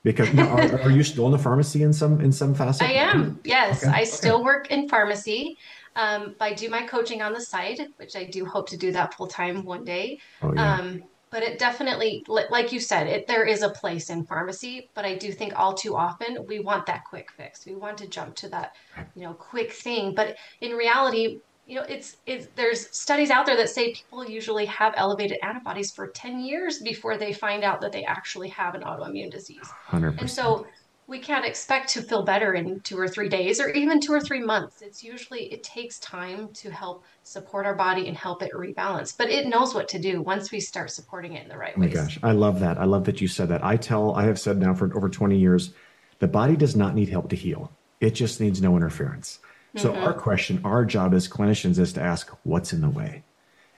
because 0.04 0.28
are, 0.38 0.82
are, 0.82 0.90
you 0.90 1.02
still 1.02 1.26
in 1.26 1.32
the 1.32 1.38
pharmacy 1.38 1.82
in 1.82 1.92
some 1.92 2.20
in 2.20 2.30
some 2.30 2.54
facet? 2.54 2.88
I 2.88 2.92
am 2.92 3.40
yes. 3.44 3.82
Okay. 3.82 3.92
i 3.92 4.04
still 4.04 4.36
okay. 4.36 4.44
work 4.44 4.70
in 4.70 4.88
pharmacy. 4.88 5.58
Um, 5.96 6.36
i 6.40 6.52
do 6.52 6.70
my 6.70 6.86
coaching 6.86 7.22
on 7.22 7.32
the 7.32 7.40
side 7.40 7.80
which 7.96 8.14
i 8.16 8.24
do 8.24 8.44
hope 8.46 8.68
to 8.68 8.76
do 8.76 8.92
that 8.92 9.14
full 9.14 9.26
time 9.26 9.64
one 9.64 9.84
day. 9.84 10.20
Oh, 10.42 10.54
yeah. 10.54 10.74
um, 10.74 11.02
but 11.30 11.42
it 11.42 11.58
definitely 11.58 12.24
like 12.28 12.72
you 12.72 12.78
said 12.78 13.08
it 13.08 13.26
there 13.26 13.44
is 13.44 13.62
a 13.62 13.70
place 13.70 14.10
in 14.10 14.24
pharmacy 14.24 14.90
but 14.94 15.04
i 15.04 15.14
do 15.16 15.32
think 15.32 15.58
all 15.58 15.74
too 15.74 15.96
often 15.96 16.46
we 16.46 16.60
want 16.60 16.86
that 16.86 17.04
quick 17.04 17.32
fix. 17.32 17.66
We 17.66 17.74
want 17.74 17.98
to 17.98 18.06
jump 18.06 18.36
to 18.36 18.48
that 18.50 18.76
you 19.16 19.22
know 19.22 19.34
quick 19.34 19.72
thing. 19.72 20.14
But 20.14 20.36
in 20.60 20.72
reality 20.72 21.40
you 21.66 21.76
know, 21.76 21.84
it's 21.88 22.16
it's 22.26 22.48
there's 22.56 22.94
studies 22.96 23.30
out 23.30 23.46
there 23.46 23.56
that 23.56 23.70
say 23.70 23.92
people 23.92 24.28
usually 24.28 24.66
have 24.66 24.94
elevated 24.96 25.38
antibodies 25.42 25.92
for 25.92 26.08
10 26.08 26.40
years 26.40 26.80
before 26.80 27.16
they 27.16 27.32
find 27.32 27.62
out 27.62 27.80
that 27.80 27.92
they 27.92 28.04
actually 28.04 28.48
have 28.48 28.74
an 28.74 28.82
autoimmune 28.82 29.30
disease. 29.30 29.68
100%. 29.88 30.18
And 30.20 30.30
so 30.30 30.66
we 31.06 31.18
can't 31.18 31.44
expect 31.44 31.88
to 31.90 32.02
feel 32.02 32.22
better 32.22 32.54
in 32.54 32.80
two 32.80 32.98
or 32.98 33.06
three 33.06 33.28
days 33.28 33.60
or 33.60 33.68
even 33.70 34.00
two 34.00 34.12
or 34.12 34.20
three 34.20 34.42
months. 34.42 34.82
It's 34.82 35.04
usually 35.04 35.52
it 35.52 35.62
takes 35.62 35.98
time 35.98 36.48
to 36.54 36.70
help 36.70 37.04
support 37.22 37.66
our 37.66 37.74
body 37.74 38.08
and 38.08 38.16
help 38.16 38.42
it 38.42 38.52
rebalance. 38.52 39.16
But 39.16 39.28
it 39.30 39.46
knows 39.46 39.74
what 39.74 39.88
to 39.88 39.98
do 39.98 40.20
once 40.22 40.50
we 40.50 40.58
start 40.58 40.90
supporting 40.90 41.34
it 41.34 41.42
in 41.42 41.48
the 41.48 41.56
right 41.56 41.76
way. 41.78 41.86
Oh 41.86 41.88
my 41.88 41.94
gosh, 41.94 42.18
I 42.22 42.32
love 42.32 42.60
that. 42.60 42.78
I 42.78 42.84
love 42.84 43.04
that 43.04 43.20
you 43.20 43.28
said 43.28 43.48
that. 43.50 43.64
I 43.64 43.76
tell 43.76 44.14
I 44.14 44.24
have 44.24 44.38
said 44.40 44.58
now 44.58 44.74
for 44.74 44.94
over 44.96 45.08
20 45.08 45.36
years, 45.36 45.72
the 46.18 46.28
body 46.28 46.56
does 46.56 46.74
not 46.74 46.94
need 46.94 47.08
help 47.08 47.28
to 47.30 47.36
heal. 47.36 47.70
It 48.00 48.10
just 48.10 48.40
needs 48.40 48.60
no 48.60 48.76
interference. 48.76 49.38
So 49.76 49.92
mm-hmm. 49.92 50.04
our 50.04 50.12
question, 50.12 50.60
our 50.64 50.84
job 50.84 51.14
as 51.14 51.28
clinicians 51.28 51.78
is 51.78 51.92
to 51.94 52.02
ask 52.02 52.30
what's 52.44 52.72
in 52.72 52.82
the 52.82 52.90
way, 52.90 53.22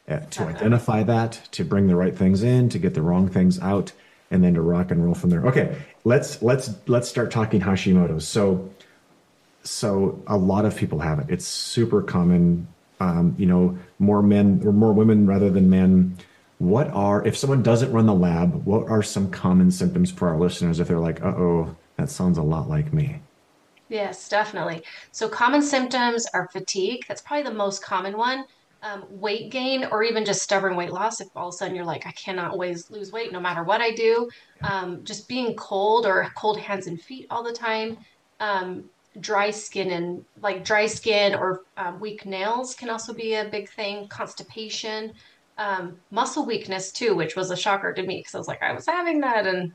uh, 0.08 0.18
to 0.18 0.42
uh-huh. 0.42 0.50
identify 0.50 1.02
that, 1.04 1.40
to 1.52 1.64
bring 1.64 1.86
the 1.86 1.96
right 1.96 2.16
things 2.16 2.42
in, 2.42 2.68
to 2.70 2.78
get 2.78 2.94
the 2.94 3.02
wrong 3.02 3.28
things 3.28 3.60
out, 3.60 3.92
and 4.30 4.42
then 4.42 4.54
to 4.54 4.60
rock 4.60 4.90
and 4.90 5.04
roll 5.04 5.14
from 5.14 5.30
there. 5.30 5.46
Okay, 5.46 5.76
let's 6.02 6.42
let's 6.42 6.74
let's 6.88 7.08
start 7.08 7.30
talking 7.30 7.60
Hashimoto's. 7.60 8.26
So 8.26 8.70
so 9.62 10.22
a 10.26 10.36
lot 10.36 10.64
of 10.64 10.76
people 10.76 10.98
have 11.00 11.20
it. 11.20 11.26
It's 11.28 11.46
super 11.46 12.02
common. 12.02 12.68
Um, 13.00 13.34
you 13.38 13.46
know, 13.46 13.78
more 13.98 14.22
men 14.22 14.62
or 14.64 14.72
more 14.72 14.92
women 14.92 15.26
rather 15.26 15.50
than 15.50 15.68
men. 15.68 16.16
What 16.58 16.88
are 16.88 17.24
if 17.26 17.36
someone 17.36 17.62
doesn't 17.62 17.92
run 17.92 18.06
the 18.06 18.14
lab? 18.14 18.64
What 18.64 18.88
are 18.88 19.02
some 19.02 19.30
common 19.30 19.70
symptoms 19.70 20.10
for 20.10 20.28
our 20.28 20.38
listeners 20.38 20.80
if 20.80 20.88
they're 20.88 20.98
like, 20.98 21.22
"Uh 21.22 21.34
oh, 21.36 21.76
that 21.96 22.10
sounds 22.10 22.38
a 22.38 22.42
lot 22.42 22.68
like 22.68 22.92
me"? 22.92 23.20
Yes, 23.88 24.28
definitely. 24.28 24.82
So 25.12 25.28
common 25.28 25.62
symptoms 25.62 26.26
are 26.32 26.48
fatigue. 26.52 27.02
That's 27.06 27.22
probably 27.22 27.44
the 27.44 27.54
most 27.56 27.84
common 27.84 28.16
one. 28.16 28.44
Um, 28.82 29.04
weight 29.08 29.50
gain 29.50 29.84
or 29.90 30.02
even 30.02 30.24
just 30.24 30.42
stubborn 30.42 30.76
weight 30.76 30.92
loss. 30.92 31.20
If 31.20 31.28
all 31.34 31.48
of 31.48 31.54
a 31.54 31.56
sudden 31.56 31.74
you're 31.74 31.84
like, 31.84 32.06
I 32.06 32.12
cannot 32.12 32.50
always 32.50 32.90
lose 32.90 33.12
weight 33.12 33.32
no 33.32 33.40
matter 33.40 33.62
what 33.64 33.80
I 33.80 33.90
do. 33.92 34.28
Um, 34.62 35.00
just 35.04 35.28
being 35.28 35.54
cold 35.56 36.06
or 36.06 36.28
cold 36.36 36.58
hands 36.58 36.86
and 36.86 37.00
feet 37.00 37.26
all 37.30 37.42
the 37.42 37.52
time. 37.52 37.96
Um, 38.40 38.90
dry 39.20 39.50
skin 39.50 39.90
and 39.90 40.24
like 40.36 40.64
dry 40.64 40.86
skin 40.86 41.34
or 41.34 41.60
um, 41.76 42.00
weak 42.00 42.26
nails 42.26 42.74
can 42.74 42.90
also 42.90 43.14
be 43.14 43.34
a 43.34 43.48
big 43.50 43.68
thing. 43.70 44.06
Constipation, 44.08 45.12
um, 45.56 46.00
muscle 46.10 46.44
weakness 46.46 46.90
too, 46.92 47.14
which 47.14 47.36
was 47.36 47.50
a 47.50 47.56
shocker 47.56 47.92
to 47.92 48.02
me 48.02 48.18
because 48.18 48.34
I 48.34 48.38
was 48.38 48.48
like, 48.48 48.62
I 48.62 48.72
was 48.72 48.86
having 48.86 49.20
that 49.20 49.46
and 49.46 49.72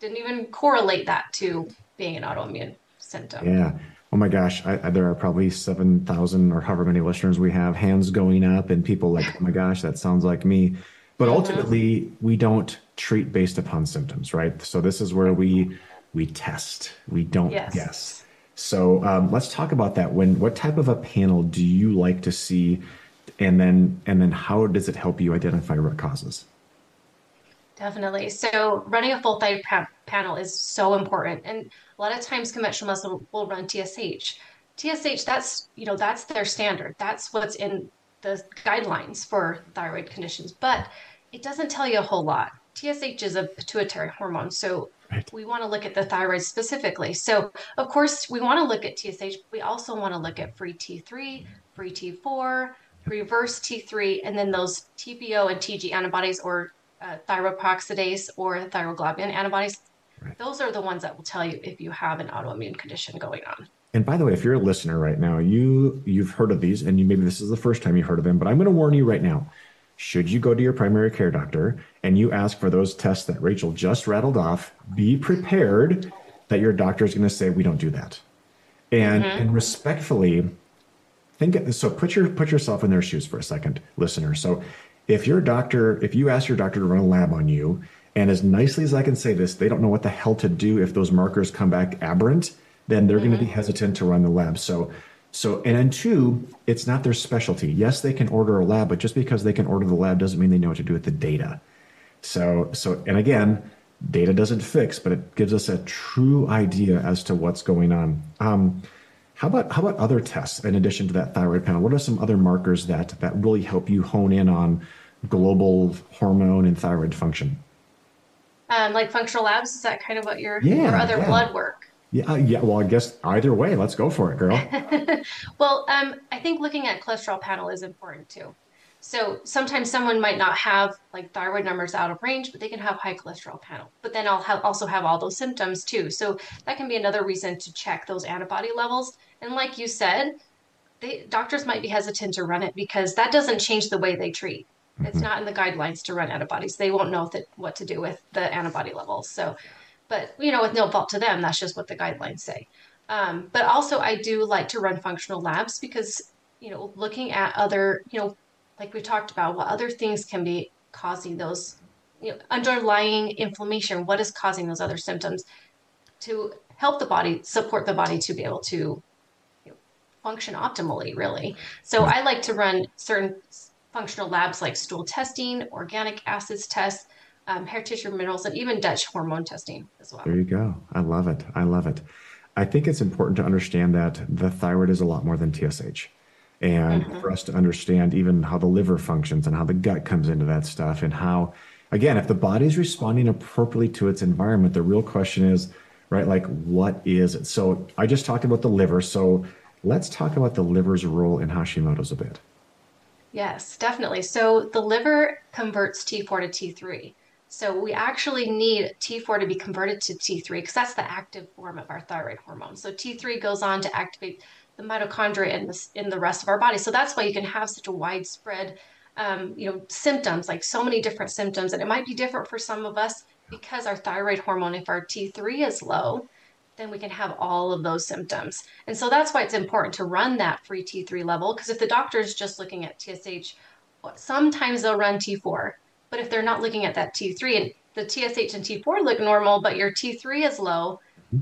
didn't 0.00 0.18
even 0.18 0.46
correlate 0.46 1.06
that 1.06 1.24
to 1.36 1.68
being 1.98 2.16
an 2.16 2.24
autoimmune 2.24 2.74
symptom. 3.10 3.46
Yeah. 3.46 3.72
Oh 4.12 4.16
my 4.16 4.28
gosh, 4.28 4.64
I, 4.64 4.80
I, 4.84 4.90
there 4.90 5.08
are 5.08 5.14
probably 5.14 5.50
7,000 5.50 6.52
or 6.52 6.60
however 6.60 6.84
many 6.84 7.00
listeners 7.00 7.38
we 7.38 7.50
have, 7.52 7.76
hands 7.76 8.10
going 8.10 8.44
up, 8.44 8.70
and 8.70 8.84
people 8.84 9.12
like, 9.12 9.26
oh 9.36 9.40
my 9.40 9.50
gosh, 9.50 9.82
that 9.82 9.98
sounds 9.98 10.24
like 10.24 10.44
me. 10.44 10.76
But 11.18 11.26
mm-hmm. 11.26 11.34
ultimately, 11.34 12.12
we 12.20 12.36
don't 12.36 12.78
treat 12.96 13.32
based 13.32 13.58
upon 13.58 13.86
symptoms, 13.86 14.32
right? 14.32 14.60
So 14.62 14.80
this 14.80 15.00
is 15.00 15.12
where 15.12 15.32
we 15.32 15.76
we 16.12 16.26
test, 16.26 16.92
we 17.08 17.22
don't 17.24 17.52
yes. 17.52 17.74
guess. 17.74 18.24
So 18.56 19.04
um, 19.04 19.30
let's 19.30 19.52
talk 19.52 19.72
about 19.72 19.94
that. 19.94 20.12
When 20.12 20.38
what 20.40 20.56
type 20.56 20.76
of 20.76 20.88
a 20.88 20.96
panel 20.96 21.42
do 21.42 21.64
you 21.64 21.92
like 21.92 22.20
to 22.22 22.32
see, 22.32 22.80
and 23.38 23.60
then 23.60 24.00
and 24.06 24.20
then 24.20 24.32
how 24.32 24.66
does 24.66 24.88
it 24.88 24.96
help 24.96 25.20
you 25.20 25.34
identify 25.34 25.74
root 25.74 25.98
causes? 25.98 26.44
Definitely. 27.76 28.28
So 28.28 28.84
running 28.86 29.12
a 29.12 29.22
full 29.22 29.40
thyroid 29.40 29.62
panel 30.10 30.36
is 30.36 30.52
so 30.52 30.94
important. 30.94 31.42
And 31.44 31.70
a 31.98 32.02
lot 32.02 32.12
of 32.12 32.20
times 32.20 32.50
conventional 32.50 32.88
medicine 32.88 33.26
will 33.32 33.46
run 33.46 33.68
TSH. 33.68 34.38
TSH, 34.76 35.24
that's, 35.24 35.68
you 35.76 35.86
know, 35.86 35.96
that's 35.96 36.24
their 36.24 36.44
standard. 36.44 36.96
That's 36.98 37.32
what's 37.32 37.56
in 37.56 37.88
the 38.22 38.42
guidelines 38.64 39.26
for 39.26 39.60
thyroid 39.74 40.10
conditions, 40.10 40.52
but 40.52 40.88
it 41.32 41.42
doesn't 41.42 41.70
tell 41.70 41.86
you 41.86 41.98
a 41.98 42.02
whole 42.02 42.24
lot. 42.24 42.52
TSH 42.74 43.22
is 43.22 43.36
a 43.36 43.44
pituitary 43.44 44.08
hormone. 44.08 44.50
So 44.50 44.90
right. 45.12 45.32
we 45.32 45.44
want 45.44 45.62
to 45.62 45.68
look 45.68 45.86
at 45.86 45.94
the 45.94 46.04
thyroid 46.04 46.42
specifically. 46.42 47.14
So 47.14 47.52
of 47.78 47.88
course 47.88 48.28
we 48.28 48.40
want 48.40 48.58
to 48.58 48.64
look 48.64 48.84
at 48.84 48.98
TSH. 48.98 49.36
But 49.36 49.52
We 49.52 49.60
also 49.60 49.94
want 49.94 50.12
to 50.12 50.18
look 50.18 50.38
at 50.38 50.56
free 50.56 50.74
T3, 50.74 51.46
free 51.74 51.92
T4, 51.92 52.70
reverse 53.06 53.60
T3, 53.60 54.20
and 54.24 54.36
then 54.36 54.50
those 54.50 54.86
TPO 54.98 55.50
and 55.50 55.58
TG 55.60 55.92
antibodies 55.92 56.40
or 56.40 56.72
uh, 57.00 57.16
thyroperoxidase 57.28 58.30
or 58.36 58.58
thyroglobulin 58.66 59.32
antibodies. 59.32 59.80
Right. 60.22 60.36
Those 60.38 60.60
are 60.60 60.70
the 60.70 60.80
ones 60.80 61.02
that 61.02 61.16
will 61.16 61.24
tell 61.24 61.44
you 61.44 61.58
if 61.62 61.80
you 61.80 61.90
have 61.90 62.20
an 62.20 62.28
autoimmune 62.28 62.76
condition 62.76 63.18
going 63.18 63.42
on. 63.46 63.68
And 63.94 64.04
by 64.04 64.16
the 64.16 64.24
way, 64.24 64.32
if 64.32 64.44
you're 64.44 64.54
a 64.54 64.58
listener 64.58 64.98
right 64.98 65.18
now, 65.18 65.38
you 65.38 66.02
you've 66.06 66.30
heard 66.30 66.52
of 66.52 66.60
these, 66.60 66.82
and 66.82 66.98
you 66.98 67.04
maybe 67.04 67.22
this 67.22 67.40
is 67.40 67.48
the 67.48 67.56
first 67.56 67.82
time 67.82 67.96
you 67.96 68.04
heard 68.04 68.18
of 68.18 68.24
them, 68.24 68.38
but 68.38 68.46
I'm 68.46 68.56
going 68.56 68.66
to 68.66 68.70
warn 68.70 68.94
you 68.94 69.04
right 69.04 69.22
now. 69.22 69.50
Should 69.96 70.30
you 70.30 70.38
go 70.38 70.54
to 70.54 70.62
your 70.62 70.72
primary 70.72 71.10
care 71.10 71.30
doctor 71.30 71.82
and 72.02 72.16
you 72.16 72.32
ask 72.32 72.58
for 72.58 72.70
those 72.70 72.94
tests 72.94 73.26
that 73.26 73.40
Rachael 73.42 73.72
just 73.72 74.06
rattled 74.06 74.36
off, 74.36 74.72
be 74.94 75.16
prepared 75.16 76.10
that 76.48 76.60
your 76.60 76.72
doctor 76.72 77.04
is 77.04 77.14
going 77.14 77.28
to 77.28 77.34
say 77.34 77.50
we 77.50 77.62
don't 77.62 77.76
do 77.76 77.90
that, 77.90 78.20
and 78.92 79.24
mm-hmm. 79.24 79.38
and 79.38 79.54
respectfully 79.54 80.48
think. 81.38 81.72
So 81.72 81.90
put 81.90 82.14
your 82.14 82.28
put 82.28 82.50
yourself 82.50 82.84
in 82.84 82.90
their 82.90 83.02
shoes 83.02 83.26
for 83.26 83.38
a 83.38 83.42
second, 83.42 83.80
listener. 83.96 84.34
So 84.34 84.62
if 85.08 85.26
your 85.26 85.40
doctor, 85.40 86.02
if 86.04 86.14
you 86.14 86.30
ask 86.30 86.48
your 86.48 86.56
doctor 86.56 86.80
to 86.80 86.86
run 86.86 87.00
a 87.00 87.06
lab 87.06 87.32
on 87.32 87.48
you, 87.48 87.82
and 88.14 88.30
as 88.30 88.42
nicely 88.42 88.84
as 88.84 88.94
I 88.94 89.02
can 89.02 89.16
say 89.16 89.34
this, 89.34 89.54
they 89.54 89.68
don't 89.68 89.80
know 89.80 89.88
what 89.88 90.02
the 90.02 90.08
hell 90.08 90.34
to 90.36 90.48
do 90.48 90.82
if 90.82 90.94
those 90.94 91.12
markers 91.12 91.50
come 91.50 91.70
back 91.70 92.02
aberrant, 92.02 92.52
then 92.88 93.06
they're 93.06 93.18
mm-hmm. 93.18 93.28
going 93.28 93.38
to 93.38 93.44
be 93.44 93.50
hesitant 93.50 93.96
to 93.96 94.04
run 94.04 94.22
the 94.22 94.30
lab. 94.30 94.58
So, 94.58 94.90
so, 95.32 95.62
and 95.64 95.76
then 95.76 95.90
two, 95.90 96.48
it's 96.66 96.86
not 96.86 97.04
their 97.04 97.14
specialty. 97.14 97.70
Yes, 97.70 98.00
they 98.00 98.12
can 98.12 98.28
order 98.28 98.58
a 98.58 98.64
lab, 98.64 98.88
but 98.88 98.98
just 98.98 99.14
because 99.14 99.44
they 99.44 99.52
can 99.52 99.66
order 99.66 99.86
the 99.86 99.94
lab 99.94 100.18
doesn't 100.18 100.40
mean 100.40 100.50
they 100.50 100.58
know 100.58 100.68
what 100.68 100.78
to 100.78 100.82
do 100.82 100.92
with 100.92 101.04
the 101.04 101.12
data. 101.12 101.60
So, 102.22 102.70
so, 102.72 103.02
and 103.06 103.16
again, 103.16 103.62
data 104.10 104.32
doesn't 104.32 104.60
fix, 104.60 104.98
but 104.98 105.12
it 105.12 105.34
gives 105.36 105.54
us 105.54 105.68
a 105.68 105.78
true 105.84 106.48
idea 106.48 107.00
as 107.00 107.22
to 107.24 107.34
what's 107.34 107.62
going 107.62 107.92
on. 107.92 108.22
Um, 108.40 108.82
how 109.34 109.48
about 109.48 109.72
how 109.72 109.80
about 109.80 109.96
other 109.96 110.20
tests 110.20 110.62
in 110.64 110.74
addition 110.74 111.06
to 111.06 111.12
that 111.14 111.32
thyroid 111.32 111.64
panel? 111.64 111.80
What 111.80 111.94
are 111.94 111.98
some 111.98 112.18
other 112.18 112.36
markers 112.36 112.86
that 112.88 113.18
that 113.20 113.34
really 113.36 113.62
help 113.62 113.88
you 113.88 114.02
hone 114.02 114.32
in 114.32 114.50
on 114.50 114.86
global 115.28 115.96
hormone 116.10 116.66
and 116.66 116.78
thyroid 116.78 117.14
function? 117.14 117.58
Um, 118.70 118.92
like 118.92 119.10
functional 119.10 119.44
labs, 119.44 119.74
is 119.74 119.82
that 119.82 120.02
kind 120.02 120.18
of 120.18 120.24
what 120.24 120.38
you're, 120.38 120.60
yeah, 120.62 120.92
or 120.92 120.96
other 120.96 121.18
yeah. 121.18 121.26
blood 121.26 121.52
work? 121.52 121.90
Yeah, 122.12 122.30
uh, 122.30 122.36
yeah. 122.36 122.60
Well, 122.60 122.80
I 122.80 122.84
guess 122.84 123.18
either 123.24 123.54
way, 123.54 123.76
let's 123.76 123.94
go 123.94 124.10
for 124.10 124.32
it, 124.32 124.38
girl. 124.38 124.60
well, 125.58 125.86
um, 125.88 126.16
I 126.32 126.38
think 126.38 126.60
looking 126.60 126.86
at 126.86 127.00
cholesterol 127.00 127.40
panel 127.40 127.68
is 127.68 127.82
important 127.82 128.28
too. 128.28 128.54
So 129.00 129.40
sometimes 129.44 129.90
someone 129.90 130.20
might 130.20 130.36
not 130.36 130.56
have 130.58 130.94
like 131.14 131.32
thyroid 131.32 131.64
numbers 131.64 131.94
out 131.94 132.10
of 132.10 132.18
range, 132.22 132.52
but 132.52 132.60
they 132.60 132.68
can 132.68 132.78
have 132.78 132.96
high 132.96 133.14
cholesterol 133.14 133.60
panel. 133.60 133.90
But 134.02 134.12
then 134.12 134.28
I'll 134.28 134.42
have, 134.42 134.60
also 134.62 134.86
have 134.86 135.04
all 135.04 135.18
those 135.18 135.38
symptoms 135.38 135.84
too. 135.84 136.10
So 136.10 136.38
that 136.66 136.76
can 136.76 136.86
be 136.86 136.96
another 136.96 137.24
reason 137.24 137.58
to 137.58 137.72
check 137.72 138.06
those 138.06 138.24
antibody 138.24 138.68
levels. 138.74 139.16
And 139.40 139.54
like 139.54 139.78
you 139.78 139.88
said, 139.88 140.34
they, 141.00 141.24
doctors 141.30 141.64
might 141.64 141.80
be 141.80 141.88
hesitant 141.88 142.34
to 142.34 142.44
run 142.44 142.62
it 142.62 142.74
because 142.74 143.14
that 143.14 143.32
doesn't 143.32 143.58
change 143.58 143.88
the 143.88 143.98
way 143.98 144.16
they 144.16 144.30
treat. 144.30 144.66
It's 145.04 145.20
not 145.20 145.38
in 145.38 145.44
the 145.44 145.52
guidelines 145.52 146.02
to 146.04 146.14
run 146.14 146.30
antibodies. 146.30 146.76
They 146.76 146.90
won't 146.90 147.10
know 147.10 147.28
that, 147.32 147.44
what 147.56 147.76
to 147.76 147.84
do 147.84 148.00
with 148.00 148.20
the 148.32 148.54
antibody 148.54 148.92
levels. 148.92 149.30
So, 149.30 149.56
but 150.08 150.34
you 150.38 150.52
know, 150.52 150.62
with 150.62 150.74
no 150.74 150.90
fault 150.90 151.08
to 151.10 151.18
them, 151.18 151.40
that's 151.40 151.58
just 151.58 151.76
what 151.76 151.86
the 151.86 151.96
guidelines 151.96 152.40
say. 152.40 152.66
Um, 153.08 153.48
but 153.52 153.64
also, 153.64 153.98
I 153.98 154.16
do 154.16 154.44
like 154.44 154.68
to 154.68 154.80
run 154.80 155.00
functional 155.00 155.40
labs 155.40 155.78
because 155.78 156.20
you 156.60 156.70
know, 156.70 156.92
looking 156.94 157.32
at 157.32 157.56
other, 157.56 158.02
you 158.10 158.18
know, 158.18 158.36
like 158.78 158.94
we 158.94 159.00
talked 159.00 159.30
about, 159.30 159.56
what 159.56 159.66
other 159.66 159.90
things 159.90 160.24
can 160.24 160.44
be 160.44 160.70
causing 160.92 161.36
those, 161.36 161.76
you 162.20 162.32
know, 162.32 162.38
underlying 162.50 163.30
inflammation. 163.30 164.06
What 164.06 164.20
is 164.20 164.30
causing 164.30 164.68
those 164.68 164.80
other 164.80 164.96
symptoms? 164.96 165.44
To 166.20 166.52
help 166.76 166.98
the 166.98 167.06
body 167.06 167.40
support 167.42 167.86
the 167.86 167.94
body 167.94 168.18
to 168.18 168.34
be 168.34 168.44
able 168.44 168.60
to 168.68 169.02
function 170.22 170.54
optimally, 170.54 171.16
really. 171.16 171.56
So 171.82 172.04
I 172.04 172.20
like 172.22 172.42
to 172.42 172.54
run 172.54 172.84
certain 172.96 173.40
functional 173.92 174.28
labs 174.28 174.62
like 174.62 174.76
stool 174.76 175.04
testing, 175.04 175.66
organic 175.72 176.22
acids 176.26 176.66
tests, 176.66 177.06
um, 177.46 177.66
hair 177.66 177.82
tissue 177.82 178.10
minerals, 178.10 178.46
and 178.46 178.56
even 178.56 178.80
Dutch 178.80 179.06
hormone 179.06 179.44
testing 179.44 179.88
as 180.00 180.12
well. 180.12 180.22
There 180.24 180.36
you 180.36 180.44
go. 180.44 180.74
I 180.92 181.00
love 181.00 181.26
it. 181.26 181.44
I 181.54 181.64
love 181.64 181.86
it. 181.86 182.00
I 182.56 182.64
think 182.64 182.86
it's 182.86 183.00
important 183.00 183.36
to 183.36 183.44
understand 183.44 183.94
that 183.94 184.20
the 184.28 184.50
thyroid 184.50 184.90
is 184.90 185.00
a 185.00 185.04
lot 185.04 185.24
more 185.24 185.36
than 185.36 185.52
TSH. 185.52 186.08
And 186.60 187.04
mm-hmm. 187.04 187.20
for 187.20 187.30
us 187.30 187.42
to 187.44 187.54
understand 187.54 188.12
even 188.14 188.42
how 188.42 188.58
the 188.58 188.66
liver 188.66 188.98
functions 188.98 189.46
and 189.46 189.56
how 189.56 189.64
the 189.64 189.74
gut 189.74 190.04
comes 190.04 190.28
into 190.28 190.44
that 190.44 190.66
stuff, 190.66 191.02
and 191.02 191.14
how, 191.14 191.54
again, 191.90 192.16
if 192.16 192.28
the 192.28 192.34
body 192.34 192.66
is 192.66 192.76
responding 192.76 193.28
appropriately 193.28 193.88
to 193.90 194.08
its 194.08 194.20
environment, 194.22 194.74
the 194.74 194.82
real 194.82 195.02
question 195.02 195.50
is, 195.50 195.72
right, 196.10 196.28
like, 196.28 196.44
what 196.64 197.00
is 197.04 197.34
it? 197.34 197.46
So 197.46 197.86
I 197.96 198.06
just 198.06 198.26
talked 198.26 198.44
about 198.44 198.62
the 198.62 198.68
liver. 198.68 199.00
So 199.00 199.46
Let's 199.82 200.10
talk 200.10 200.36
about 200.36 200.54
the 200.54 200.62
liver's 200.62 201.06
role 201.06 201.38
in 201.38 201.48
Hashimoto's 201.48 202.12
a 202.12 202.16
bit. 202.16 202.38
Yes, 203.32 203.76
definitely. 203.76 204.22
So 204.22 204.68
the 204.72 204.80
liver 204.80 205.42
converts 205.52 206.04
T4 206.04 206.40
to 206.40 206.48
T3. 206.48 207.14
So 207.48 207.78
we 207.78 207.92
actually 207.92 208.50
need 208.50 208.94
T4 209.00 209.40
to 209.40 209.46
be 209.46 209.54
converted 209.54 210.00
to 210.02 210.14
T3 210.14 210.48
because 210.50 210.74
that's 210.74 210.94
the 210.94 211.08
active 211.10 211.48
form 211.54 211.78
of 211.78 211.90
our 211.90 212.00
thyroid 212.00 212.38
hormone. 212.44 212.76
So 212.76 212.92
T3 212.92 213.40
goes 213.40 213.62
on 213.62 213.80
to 213.82 213.96
activate 213.96 214.42
the 214.76 214.82
mitochondria 214.82 215.52
in 215.52 215.66
the, 215.66 215.86
in 215.94 216.08
the 216.08 216.18
rest 216.18 216.42
of 216.42 216.48
our 216.48 216.58
body. 216.58 216.78
So 216.78 216.90
that's 216.90 217.16
why 217.16 217.24
you 217.24 217.32
can 217.32 217.44
have 217.44 217.70
such 217.70 217.86
a 217.88 217.92
widespread, 217.92 218.78
um, 219.16 219.54
you 219.56 219.70
know, 219.70 219.82
symptoms, 219.88 220.48
like 220.48 220.64
so 220.64 220.82
many 220.82 221.00
different 221.02 221.30
symptoms. 221.30 221.72
And 221.72 221.82
it 221.82 221.88
might 221.88 222.06
be 222.06 222.14
different 222.14 222.48
for 222.48 222.58
some 222.58 222.84
of 222.84 222.96
us 222.96 223.24
because 223.48 223.86
our 223.86 223.96
thyroid 223.96 224.38
hormone, 224.40 224.74
if 224.74 224.88
our 224.88 225.04
T3 225.04 225.66
is 225.66 225.82
low, 225.82 226.26
then 226.80 226.90
we 226.90 226.98
can 226.98 227.10
have 227.10 227.36
all 227.38 227.72
of 227.72 227.82
those 227.82 228.06
symptoms. 228.06 228.64
And 228.86 228.96
so 228.96 229.10
that's 229.10 229.34
why 229.34 229.42
it's 229.42 229.54
important 229.54 229.94
to 229.94 230.04
run 230.04 230.38
that 230.38 230.64
free 230.64 230.82
T3 230.82 231.24
level. 231.24 231.54
Because 231.54 231.68
if 231.68 231.78
the 231.78 231.86
doctor 231.86 232.18
is 232.18 232.34
just 232.34 232.58
looking 232.58 232.86
at 232.86 233.00
TSH, 233.00 233.54
sometimes 234.14 234.82
they'll 234.82 234.96
run 234.96 235.18
T4. 235.18 235.72
But 236.08 236.20
if 236.20 236.30
they're 236.30 236.42
not 236.42 236.62
looking 236.62 236.86
at 236.86 236.94
that 236.94 237.14
T3 237.14 237.60
and 237.60 237.72
the 237.94 238.08
TSH 238.08 238.54
and 238.54 238.64
T4 238.64 239.04
look 239.04 239.20
normal, 239.20 239.60
but 239.60 239.76
your 239.76 239.92
T3 239.92 240.48
is 240.48 240.58
low, 240.58 241.00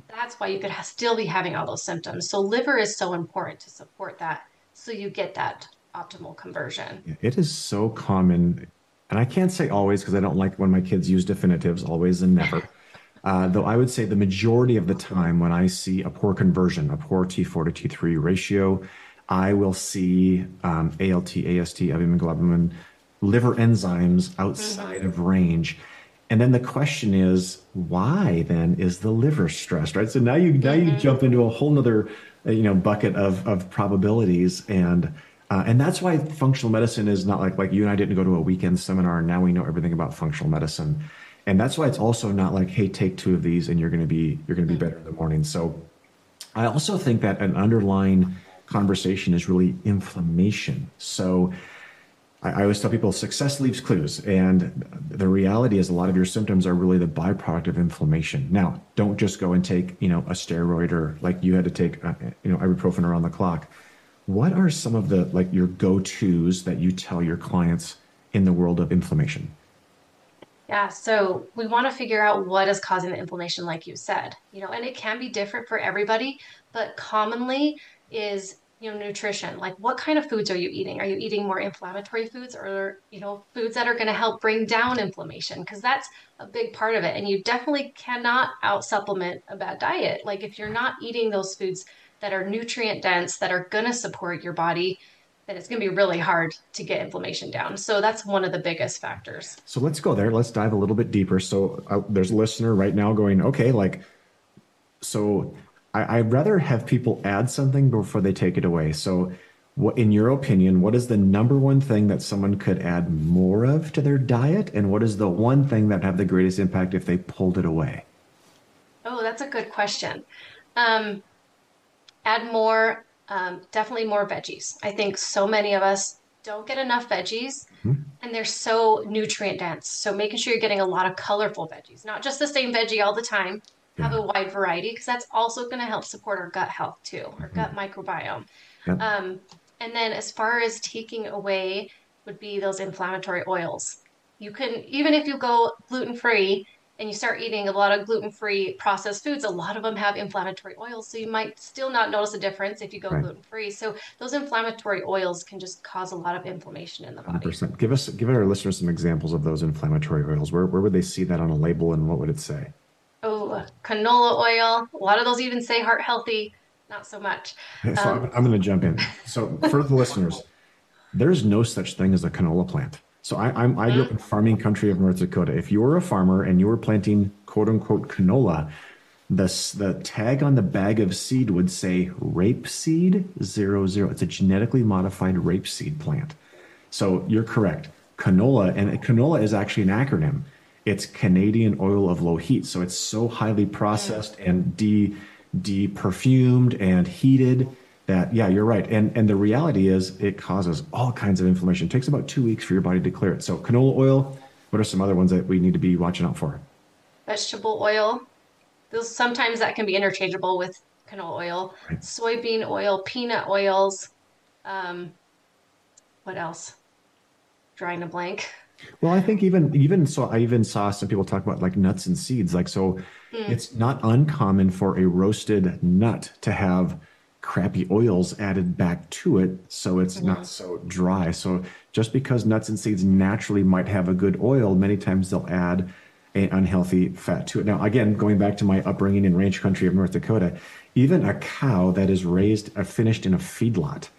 that's 0.09 0.39
why 0.41 0.49
you 0.49 0.59
could 0.59 0.73
still 0.83 1.17
be 1.17 1.25
having 1.25 1.55
all 1.57 1.67
those 1.67 1.83
symptoms. 1.83 2.29
So 2.29 2.41
liver 2.41 2.77
is 2.77 2.97
so 2.97 3.15
important 3.15 3.61
to 3.61 3.71
support 3.71 4.19
that 4.19 4.43
so 4.75 4.93
you 4.93 5.09
get 5.09 5.35
that 5.35 5.69
optimal 5.95 6.37
conversion. 6.37 7.17
It 7.23 7.39
is 7.39 7.51
so 7.51 7.89
common. 7.89 8.71
And 9.11 9.19
I 9.19 9.25
can't 9.25 9.51
say 9.51 9.71
always 9.71 10.01
because 10.01 10.15
I 10.15 10.21
don't 10.21 10.37
like 10.37 10.57
when 10.57 10.71
my 10.71 10.81
kids 10.81 11.09
use 11.09 11.25
definitives, 11.25 11.83
always 11.83 12.23
and 12.23 12.35
never. 12.35 12.69
Uh, 13.25 13.49
though 13.49 13.65
I 13.65 13.77
would 13.77 13.91
say 13.91 14.05
the 14.05 14.17
majority 14.17 14.77
of 14.77 14.87
the 14.87 14.95
time 14.95 15.41
when 15.41 15.53
I 15.53 15.67
see 15.67 16.03
a 16.03 16.11
poor 16.11 16.35
conversion, 16.35 16.91
a 16.91 16.97
poor 16.97 17.25
T4 17.25 17.73
to 17.73 17.89
T3 17.89 18.23
ratio, 18.23 18.83
I 19.29 19.53
will 19.53 19.75
see 19.75 20.47
um, 20.63 20.97
ALT, 21.01 21.37
AST, 21.37 21.81
globulin, 21.81 22.73
liver 23.21 23.55
enzymes 23.57 24.35
outside 24.39 25.05
of 25.05 25.19
range. 25.19 25.79
And 26.31 26.41
then 26.41 26.53
the 26.53 26.61
question 26.61 27.15
is, 27.15 27.63
why 27.73 28.45
then 28.49 28.77
is 28.79 29.01
the 29.01 29.11
liver 29.11 29.49
stressed, 29.49 29.97
right? 29.97 30.11
So 30.11 30.21
now 30.21 30.35
you 30.35 30.53
now 30.53 30.73
you 30.73 30.91
mm-hmm. 30.91 30.99
jump 30.99 31.23
into 31.23 31.43
a 31.43 31.49
whole 31.49 31.71
nother 31.71 32.09
uh, 32.47 32.53
you 32.53 32.63
know 32.63 32.75
bucket 32.75 33.17
of 33.17 33.47
of 33.49 33.69
probabilities 33.71 34.65
and 34.69 35.13
uh, 35.51 35.65
and 35.67 35.81
that's 35.81 36.03
why 36.03 36.19
functional 36.19 36.71
medicine 36.71 37.09
is 37.09 37.27
not 37.27 37.41
like 37.41 37.57
like 37.57 37.73
you 37.73 37.83
and 37.83 37.91
I 37.91 37.97
didn't 37.97 38.15
go 38.15 38.25
to 38.25 38.35
a 38.35 38.41
weekend 38.41 38.79
seminar 38.79 39.19
and 39.19 39.27
now 39.27 39.41
we 39.41 39.53
know 39.53 39.65
everything 39.65 39.93
about 39.93 40.15
functional 40.15 40.51
medicine 40.51 41.03
and 41.49 41.59
that's 41.59 41.79
why 41.79 41.87
it's 41.87 41.99
also 41.99 42.31
not 42.31 42.53
like 42.53 42.69
hey 42.69 42.89
take 42.89 43.17
two 43.17 43.33
of 43.33 43.43
these 43.43 43.71
and 43.71 43.81
you're 43.81 43.89
going 43.89 44.03
to 44.03 44.07
be 44.07 44.39
you're 44.47 44.55
going 44.55 44.69
to 44.69 44.73
be 44.73 44.79
better 44.79 44.99
in 44.99 45.05
the 45.05 45.13
morning. 45.13 45.43
So 45.43 45.81
i 46.55 46.67
also 46.67 46.99
think 46.99 47.23
that 47.23 47.41
an 47.41 47.57
underlying 47.57 48.37
conversation 48.67 49.33
is 49.33 49.49
really 49.49 49.75
inflammation. 49.85 50.91
So 50.99 51.55
I, 52.43 52.51
I 52.51 52.63
always 52.63 52.81
tell 52.81 52.91
people 52.91 53.13
success 53.13 53.61
leaves 53.61 53.81
clues. 53.81 54.21
And 54.27 54.61
the 55.09 55.27
reality 55.27 55.79
is 55.79 55.89
a 55.89 55.95
lot 55.95 56.11
of 56.11 56.17
your 56.17 56.27
symptoms 56.27 56.67
are 56.67 56.75
really 56.75 56.99
the 56.99 57.07
byproduct 57.07 57.67
of 57.67 57.79
inflammation. 57.79 58.49
Now 58.51 58.83
don't 58.95 59.17
just 59.17 59.41
go 59.41 59.55
and 59.55 59.65
take 59.65 59.97
you 60.01 60.11
know 60.11 60.19
a 60.27 60.35
steroid 60.35 60.93
or 60.93 61.17
like 61.23 61.43
you 61.43 61.55
had 61.55 61.65
to 61.65 61.71
take 61.71 62.05
uh, 62.05 62.13
you 62.43 62.53
know 62.53 62.59
ibuprofen 62.59 63.05
around 63.05 63.23
the 63.23 63.31
clock. 63.31 63.73
What 64.27 64.53
are 64.53 64.69
some 64.69 64.95
of 64.95 65.09
the 65.09 65.25
like 65.39 65.51
your 65.51 65.67
go-to's 65.67 66.65
that 66.65 66.79
you 66.79 66.93
tell 66.93 67.23
your 67.23 67.39
clients 67.39 67.97
in 68.35 68.45
the 68.45 68.53
world 68.53 68.81
of 68.81 68.93
inflammation 68.93 69.51
yeah, 70.69 70.89
so 70.89 71.47
we 71.55 71.67
want 71.67 71.91
to 71.91 71.97
figure 71.97 72.23
out 72.23 72.47
what 72.47 72.69
is 72.69 72.79
causing 72.79 73.11
the 73.11 73.17
inflammation, 73.17 73.65
like 73.65 73.87
you 73.87 73.97
said, 73.97 74.37
you 74.53 74.61
know, 74.61 74.69
and 74.69 74.85
it 74.85 74.95
can 74.95 75.19
be 75.19 75.31
different 75.31 75.67
for 75.67 75.79
everybody, 75.79 76.39
but 76.73 76.95
commonly 76.95 77.81
is, 78.11 78.57
you 78.79 78.93
know, 78.93 78.99
nutrition. 78.99 79.57
Like 79.59 79.75
what 79.79 79.97
kind 79.97 80.19
of 80.19 80.29
foods 80.29 80.51
are 80.51 80.57
you 80.57 80.69
eating? 80.69 81.01
Are 81.01 81.07
you 81.07 81.17
eating 81.17 81.45
more 81.45 81.59
inflammatory 81.59 82.27
foods 82.27 82.55
or, 82.55 83.01
you 83.11 83.19
know, 83.19 83.45
foods 83.55 83.75
that 83.77 83.89
are 83.89 83.95
going 83.95 84.09
to 84.09 84.13
help 84.13 84.43
bring 84.43 84.67
down 84.67 84.99
inflammation? 84.99 85.61
Because 85.61 85.81
that's 85.81 86.07
a 86.39 86.47
big 86.47 86.75
part 86.75 86.95
of 86.95 87.03
it. 87.03 87.17
And 87.17 87.27
you 87.27 87.43
definitely 87.43 87.95
cannot 87.97 88.51
out 88.63 88.85
supplement 88.85 89.43
a 89.49 89.57
bad 89.57 89.79
diet. 89.79 90.21
Like 90.27 90.43
if 90.43 90.59
you're 90.59 90.69
not 90.69 90.97
eating 91.03 91.31
those 91.31 91.55
foods 91.55 91.87
that 92.21 92.35
are 92.35 92.49
nutrient 92.49 93.03
dense, 93.03 93.39
that 93.39 93.51
are 93.51 93.69
going 93.71 93.87
to 93.87 93.93
support 93.95 94.45
your 94.45 94.53
body, 94.53 94.99
then 95.49 95.57
it's 95.57 95.67
going 95.67 95.81
to 95.81 95.89
be 95.89 95.95
really 95.95 96.19
hard 96.19 96.55
to 96.75 96.85
get 96.85 97.01
inflammation 97.01 97.51
down. 97.51 97.75
So 97.79 98.03
that's 98.03 98.27
one 98.27 98.45
of 98.45 98.53
the 98.53 98.59
biggest 98.59 99.01
factors. 99.01 99.57
So 99.65 99.81
let's 99.81 99.99
go 99.99 100.15
there. 100.15 100.31
Let's 100.31 100.51
dive 100.51 100.75
a 100.75 100.77
little 100.77 100.95
bit 100.95 101.11
deeper. 101.11 101.41
So 101.41 101.83
uh, 101.89 102.03
there's 102.11 102.31
a 102.31 102.37
listener 102.37 102.75
right 102.75 102.95
now 102.95 103.15
going, 103.15 103.41
okay, 103.41 103.73
like, 103.73 104.03
so 105.01 105.57
I, 105.95 106.19
I'd 106.19 106.33
rather 106.33 106.59
have 106.59 106.85
people 106.85 107.23
add 107.25 107.49
something 107.49 107.89
before 107.91 108.21
they 108.21 108.35
take 108.35 108.59
it 108.59 108.67
away. 108.67 108.93
So, 108.93 109.33
what, 109.75 109.97
in 109.97 110.11
your 110.11 110.31
opinion, 110.31 110.81
what 110.81 110.97
is 110.97 111.07
the 111.07 111.17
number 111.17 111.57
one 111.57 111.81
thing 111.81 112.09
that 112.09 112.21
someone 112.21 112.59
could 112.59 112.81
add 112.81 113.11
more 113.25 113.65
of 113.65 113.93
to 113.93 114.03
their 114.03 114.19
diet? 114.19 114.73
And 114.75 114.91
what 114.91 115.05
is 115.05 115.19
the 115.19 115.29
one 115.29 115.69
thing 115.69 115.89
that 115.91 116.03
have 116.03 116.17
the 116.17 116.25
greatest 116.25 116.59
impact 116.59 116.95
if 116.95 117.07
they 117.07 117.17
pulled 117.17 117.57
it 117.57 117.65
away? 117.65 118.05
Oh, 119.05 119.23
that's 119.23 119.41
a 119.41 119.47
good 119.47 119.71
question. 119.71 120.25
Um, 120.75 121.23
add 122.25 122.53
more 122.53 123.05
um, 123.29 123.63
definitely 123.73 124.07
more 124.07 124.27
veggies. 124.27 124.77
I 124.83 124.93
think 124.93 125.19
so 125.19 125.47
many 125.47 125.75
of 125.75 125.83
us 125.83 126.19
don't 126.43 126.67
get 126.67 126.79
enough 126.79 127.09
veggies 127.09 127.67
mm-hmm. 127.85 128.03
and 128.23 128.35
they're 128.35 128.45
so 128.45 129.05
nutrient 129.07 129.59
dense. 129.59 129.89
So 129.89 130.15
making 130.15 130.39
sure 130.39 130.53
you're 130.53 130.61
getting 130.61 130.81
a 130.81 130.87
lot 130.87 131.07
of 131.07 131.17
colorful 131.17 131.69
veggies, 131.69 132.05
not 132.07 132.23
just 132.23 132.39
the 132.39 132.47
same 132.47 132.73
veggie 132.73 133.05
all 133.05 133.15
the 133.15 133.23
time. 133.23 133.63
Yeah. 133.97 134.09
Have 134.09 134.15
a 134.15 134.23
wide 134.23 134.53
variety 134.53 134.91
because 134.91 135.07
that's 135.07 135.27
also 135.33 135.65
going 135.65 135.81
to 135.81 135.85
help 135.85 136.05
support 136.05 136.39
our 136.39 136.51
gut 136.51 136.69
health 136.69 136.99
too, 137.03 137.25
our 137.41 137.49
mm-hmm. 137.49 137.57
gut 137.57 137.75
microbiome. 137.75 138.47
Yep. 138.87 139.01
Um, 139.01 139.41
and 139.81 139.95
then 139.95 140.13
as 140.13 140.31
far 140.31 140.61
as 140.61 140.81
taking 140.81 141.27
away 141.27 141.91
would 142.25 142.39
be 142.39 142.61
those 142.61 142.79
inflammatory 142.79 143.43
oils. 143.49 143.99
You 144.39 144.53
can 144.53 144.85
even 144.87 145.15
if 145.15 145.27
you 145.27 145.37
go 145.37 145.73
gluten 145.89 146.15
free, 146.15 146.65
and 146.99 147.09
you 147.09 147.15
start 147.15 147.41
eating 147.41 147.69
a 147.69 147.73
lot 147.73 147.97
of 147.97 148.07
gluten-free 148.07 148.75
processed 148.75 149.23
foods, 149.23 149.45
a 149.45 149.49
lot 149.49 149.77
of 149.77 149.85
them 149.85 149.95
have 149.95 150.17
inflammatory 150.17 150.75
oils. 150.79 151.09
So 151.09 151.17
you 151.17 151.31
might 151.31 151.59
still 151.59 151.91
not 151.91 152.11
notice 152.11 152.35
a 152.35 152.41
difference 152.41 152.83
if 152.83 152.93
you 152.93 152.99
go 152.99 153.11
right. 153.11 153.23
gluten-free. 153.23 153.71
So 153.71 153.95
those 154.19 154.33
inflammatory 154.33 155.03
oils 155.05 155.45
can 155.45 155.61
just 155.61 155.83
cause 155.85 156.11
a 156.11 156.17
lot 156.17 156.35
of 156.35 156.45
inflammation 156.45 157.05
in 157.05 157.15
the 157.15 157.23
body. 157.23 157.39
100%. 157.39 157.79
Give 157.79 157.93
us, 157.93 158.09
give 158.09 158.29
our 158.29 158.45
listeners 158.45 158.79
some 158.79 158.89
examples 158.89 159.33
of 159.33 159.45
those 159.45 159.63
inflammatory 159.63 160.25
oils. 160.25 160.51
Where, 160.51 160.67
where 160.67 160.83
would 160.83 160.93
they 160.93 161.03
see 161.03 161.23
that 161.25 161.39
on 161.39 161.51
a 161.51 161.57
label 161.57 161.93
and 161.93 162.09
what 162.09 162.19
would 162.19 162.31
it 162.31 162.41
say? 162.41 162.73
Oh, 163.23 163.65
canola 163.85 164.39
oil. 164.39 164.89
A 164.93 165.05
lot 165.05 165.19
of 165.19 165.25
those 165.25 165.41
even 165.41 165.63
say 165.63 165.83
heart 165.83 166.03
healthy. 166.03 166.53
Not 166.91 167.07
so 167.07 167.21
much. 167.21 167.55
So 167.83 167.91
um, 167.91 168.25
I'm, 168.25 168.31
I'm 168.35 168.45
going 168.45 168.53
to 168.53 168.59
jump 168.59 168.83
in. 168.83 168.99
So 169.25 169.57
for 169.71 169.85
the 169.85 169.95
listeners, 169.95 170.43
there's 171.15 171.45
no 171.45 171.63
such 171.63 171.95
thing 171.95 172.13
as 172.13 172.25
a 172.25 172.31
canola 172.31 172.67
plant. 172.67 172.99
So 173.29 173.37
I, 173.37 173.51
I'm, 173.63 173.79
I 173.79 173.91
grew 173.91 174.05
up 174.05 174.11
in 174.11 174.17
farming 174.17 174.57
country 174.57 174.91
of 174.91 174.99
North 174.99 175.19
Dakota. 175.19 175.55
If 175.55 175.71
you 175.71 175.83
were 175.83 175.99
a 175.99 176.01
farmer 176.01 176.43
and 176.43 176.59
you 176.59 176.67
were 176.67 176.79
planting 176.79 177.31
quote 177.45 177.69
unquote 177.69 178.09
canola, 178.09 178.71
the, 179.29 179.45
the 179.77 180.01
tag 180.03 180.43
on 180.43 180.55
the 180.55 180.63
bag 180.63 180.99
of 180.99 181.15
seed 181.15 181.51
would 181.51 181.71
say 181.71 182.07
rapeseed 182.23 183.27
zero 183.43 183.87
zero. 183.87 184.09
It's 184.09 184.23
a 184.23 184.27
genetically 184.27 184.83
modified 184.83 185.35
rapeseed 185.35 185.99
plant. 185.99 186.37
So 186.89 187.27
you're 187.29 187.45
correct. 187.45 187.91
Canola, 188.17 188.75
and 188.75 188.91
canola 189.03 189.43
is 189.43 189.53
actually 189.53 189.83
an 189.83 189.91
acronym. 189.91 190.45
It's 190.87 191.05
Canadian 191.05 191.77
oil 191.81 192.09
of 192.09 192.23
low 192.23 192.39
heat. 192.39 192.65
So 192.65 192.81
it's 192.81 192.97
so 192.97 193.29
highly 193.29 193.67
processed 193.67 194.39
mm. 194.39 194.49
and 194.49 194.75
de, 194.75 195.15
de 195.61 195.89
perfumed 195.89 196.77
and 196.81 197.07
heated 197.07 197.69
that, 198.09 198.35
yeah, 198.35 198.49
you're 198.49 198.65
right. 198.65 198.91
And, 198.91 199.15
and 199.15 199.29
the 199.29 199.37
reality 199.37 199.89
is 199.89 200.19
it 200.19 200.39
causes 200.39 200.83
all 200.95 201.13
kinds 201.13 201.43
of 201.43 201.47
inflammation. 201.47 201.89
It 201.89 201.91
takes 201.91 202.09
about 202.09 202.27
two 202.27 202.43
weeks 202.43 202.65
for 202.65 202.73
your 202.73 202.81
body 202.81 203.01
to 203.01 203.11
clear 203.11 203.35
it. 203.35 203.45
So 203.45 203.59
canola 203.59 203.95
oil, 203.97 204.39
what 204.71 204.81
are 204.81 204.85
some 204.85 205.03
other 205.03 205.15
ones 205.15 205.31
that 205.31 205.47
we 205.47 205.61
need 205.61 205.75
to 205.75 205.79
be 205.79 205.95
watching 205.97 206.25
out 206.25 206.35
for? 206.35 206.59
Vegetable 207.27 207.79
oil. 207.83 208.23
Those 208.91 209.15
sometimes 209.15 209.59
that 209.59 209.77
can 209.77 209.85
be 209.85 209.95
interchangeable 209.95 210.57
with 210.57 210.81
canola 211.07 211.37
oil, 211.37 211.75
right. 211.91 212.01
soybean 212.01 212.67
oil, 212.67 213.03
peanut 213.03 213.47
oils. 213.47 214.09
Um, 214.65 215.13
what 216.25 216.39
else? 216.39 216.77
Drawing 217.77 218.03
a 218.03 218.07
blank. 218.07 218.49
Well, 219.03 219.13
I 219.13 219.21
think 219.21 219.43
even 219.43 219.75
even 219.75 220.07
so, 220.07 220.31
I 220.31 220.39
even 220.39 220.65
saw 220.65 220.91
some 220.91 221.09
people 221.09 221.25
talk 221.25 221.45
about 221.45 221.61
like 221.61 221.77
nuts 221.77 222.07
and 222.07 222.17
seeds. 222.17 222.55
Like 222.55 222.69
so, 222.69 222.93
mm. 223.33 223.49
it's 223.51 223.75
not 223.75 224.01
uncommon 224.03 224.71
for 224.71 224.99
a 224.99 225.07
roasted 225.07 225.83
nut 225.83 226.33
to 226.41 226.53
have 226.53 226.99
crappy 227.49 227.89
oils 227.91 228.39
added 228.39 228.77
back 228.77 229.09
to 229.09 229.39
it, 229.39 229.59
so 229.69 230.01
it's 230.01 230.19
mm-hmm. 230.19 230.27
not 230.27 230.47
so 230.47 230.77
dry. 230.87 231.31
So 231.31 231.65
just 231.93 232.13
because 232.13 232.45
nuts 232.45 232.69
and 232.69 232.79
seeds 232.79 233.03
naturally 233.03 233.63
might 233.63 233.89
have 233.89 234.07
a 234.07 234.13
good 234.13 234.39
oil, 234.43 234.75
many 234.75 234.99
times 234.99 235.31
they'll 235.31 235.47
add 235.49 235.91
a 236.35 236.51
unhealthy 236.51 237.09
fat 237.09 237.47
to 237.47 237.61
it. 237.61 237.65
Now, 237.65 237.83
again, 237.83 238.19
going 238.19 238.37
back 238.37 238.59
to 238.59 238.67
my 238.67 238.83
upbringing 238.83 239.25
in 239.25 239.35
range 239.35 239.63
country 239.63 239.89
of 239.89 239.95
North 239.95 240.11
Dakota, 240.11 240.59
even 240.95 241.25
a 241.25 241.33
cow 241.39 241.91
that 241.93 242.11
is 242.11 242.27
raised, 242.27 242.79
uh, 242.79 242.85
finished 242.85 243.25
in 243.25 243.33
a 243.33 243.39
feedlot, 243.39 244.11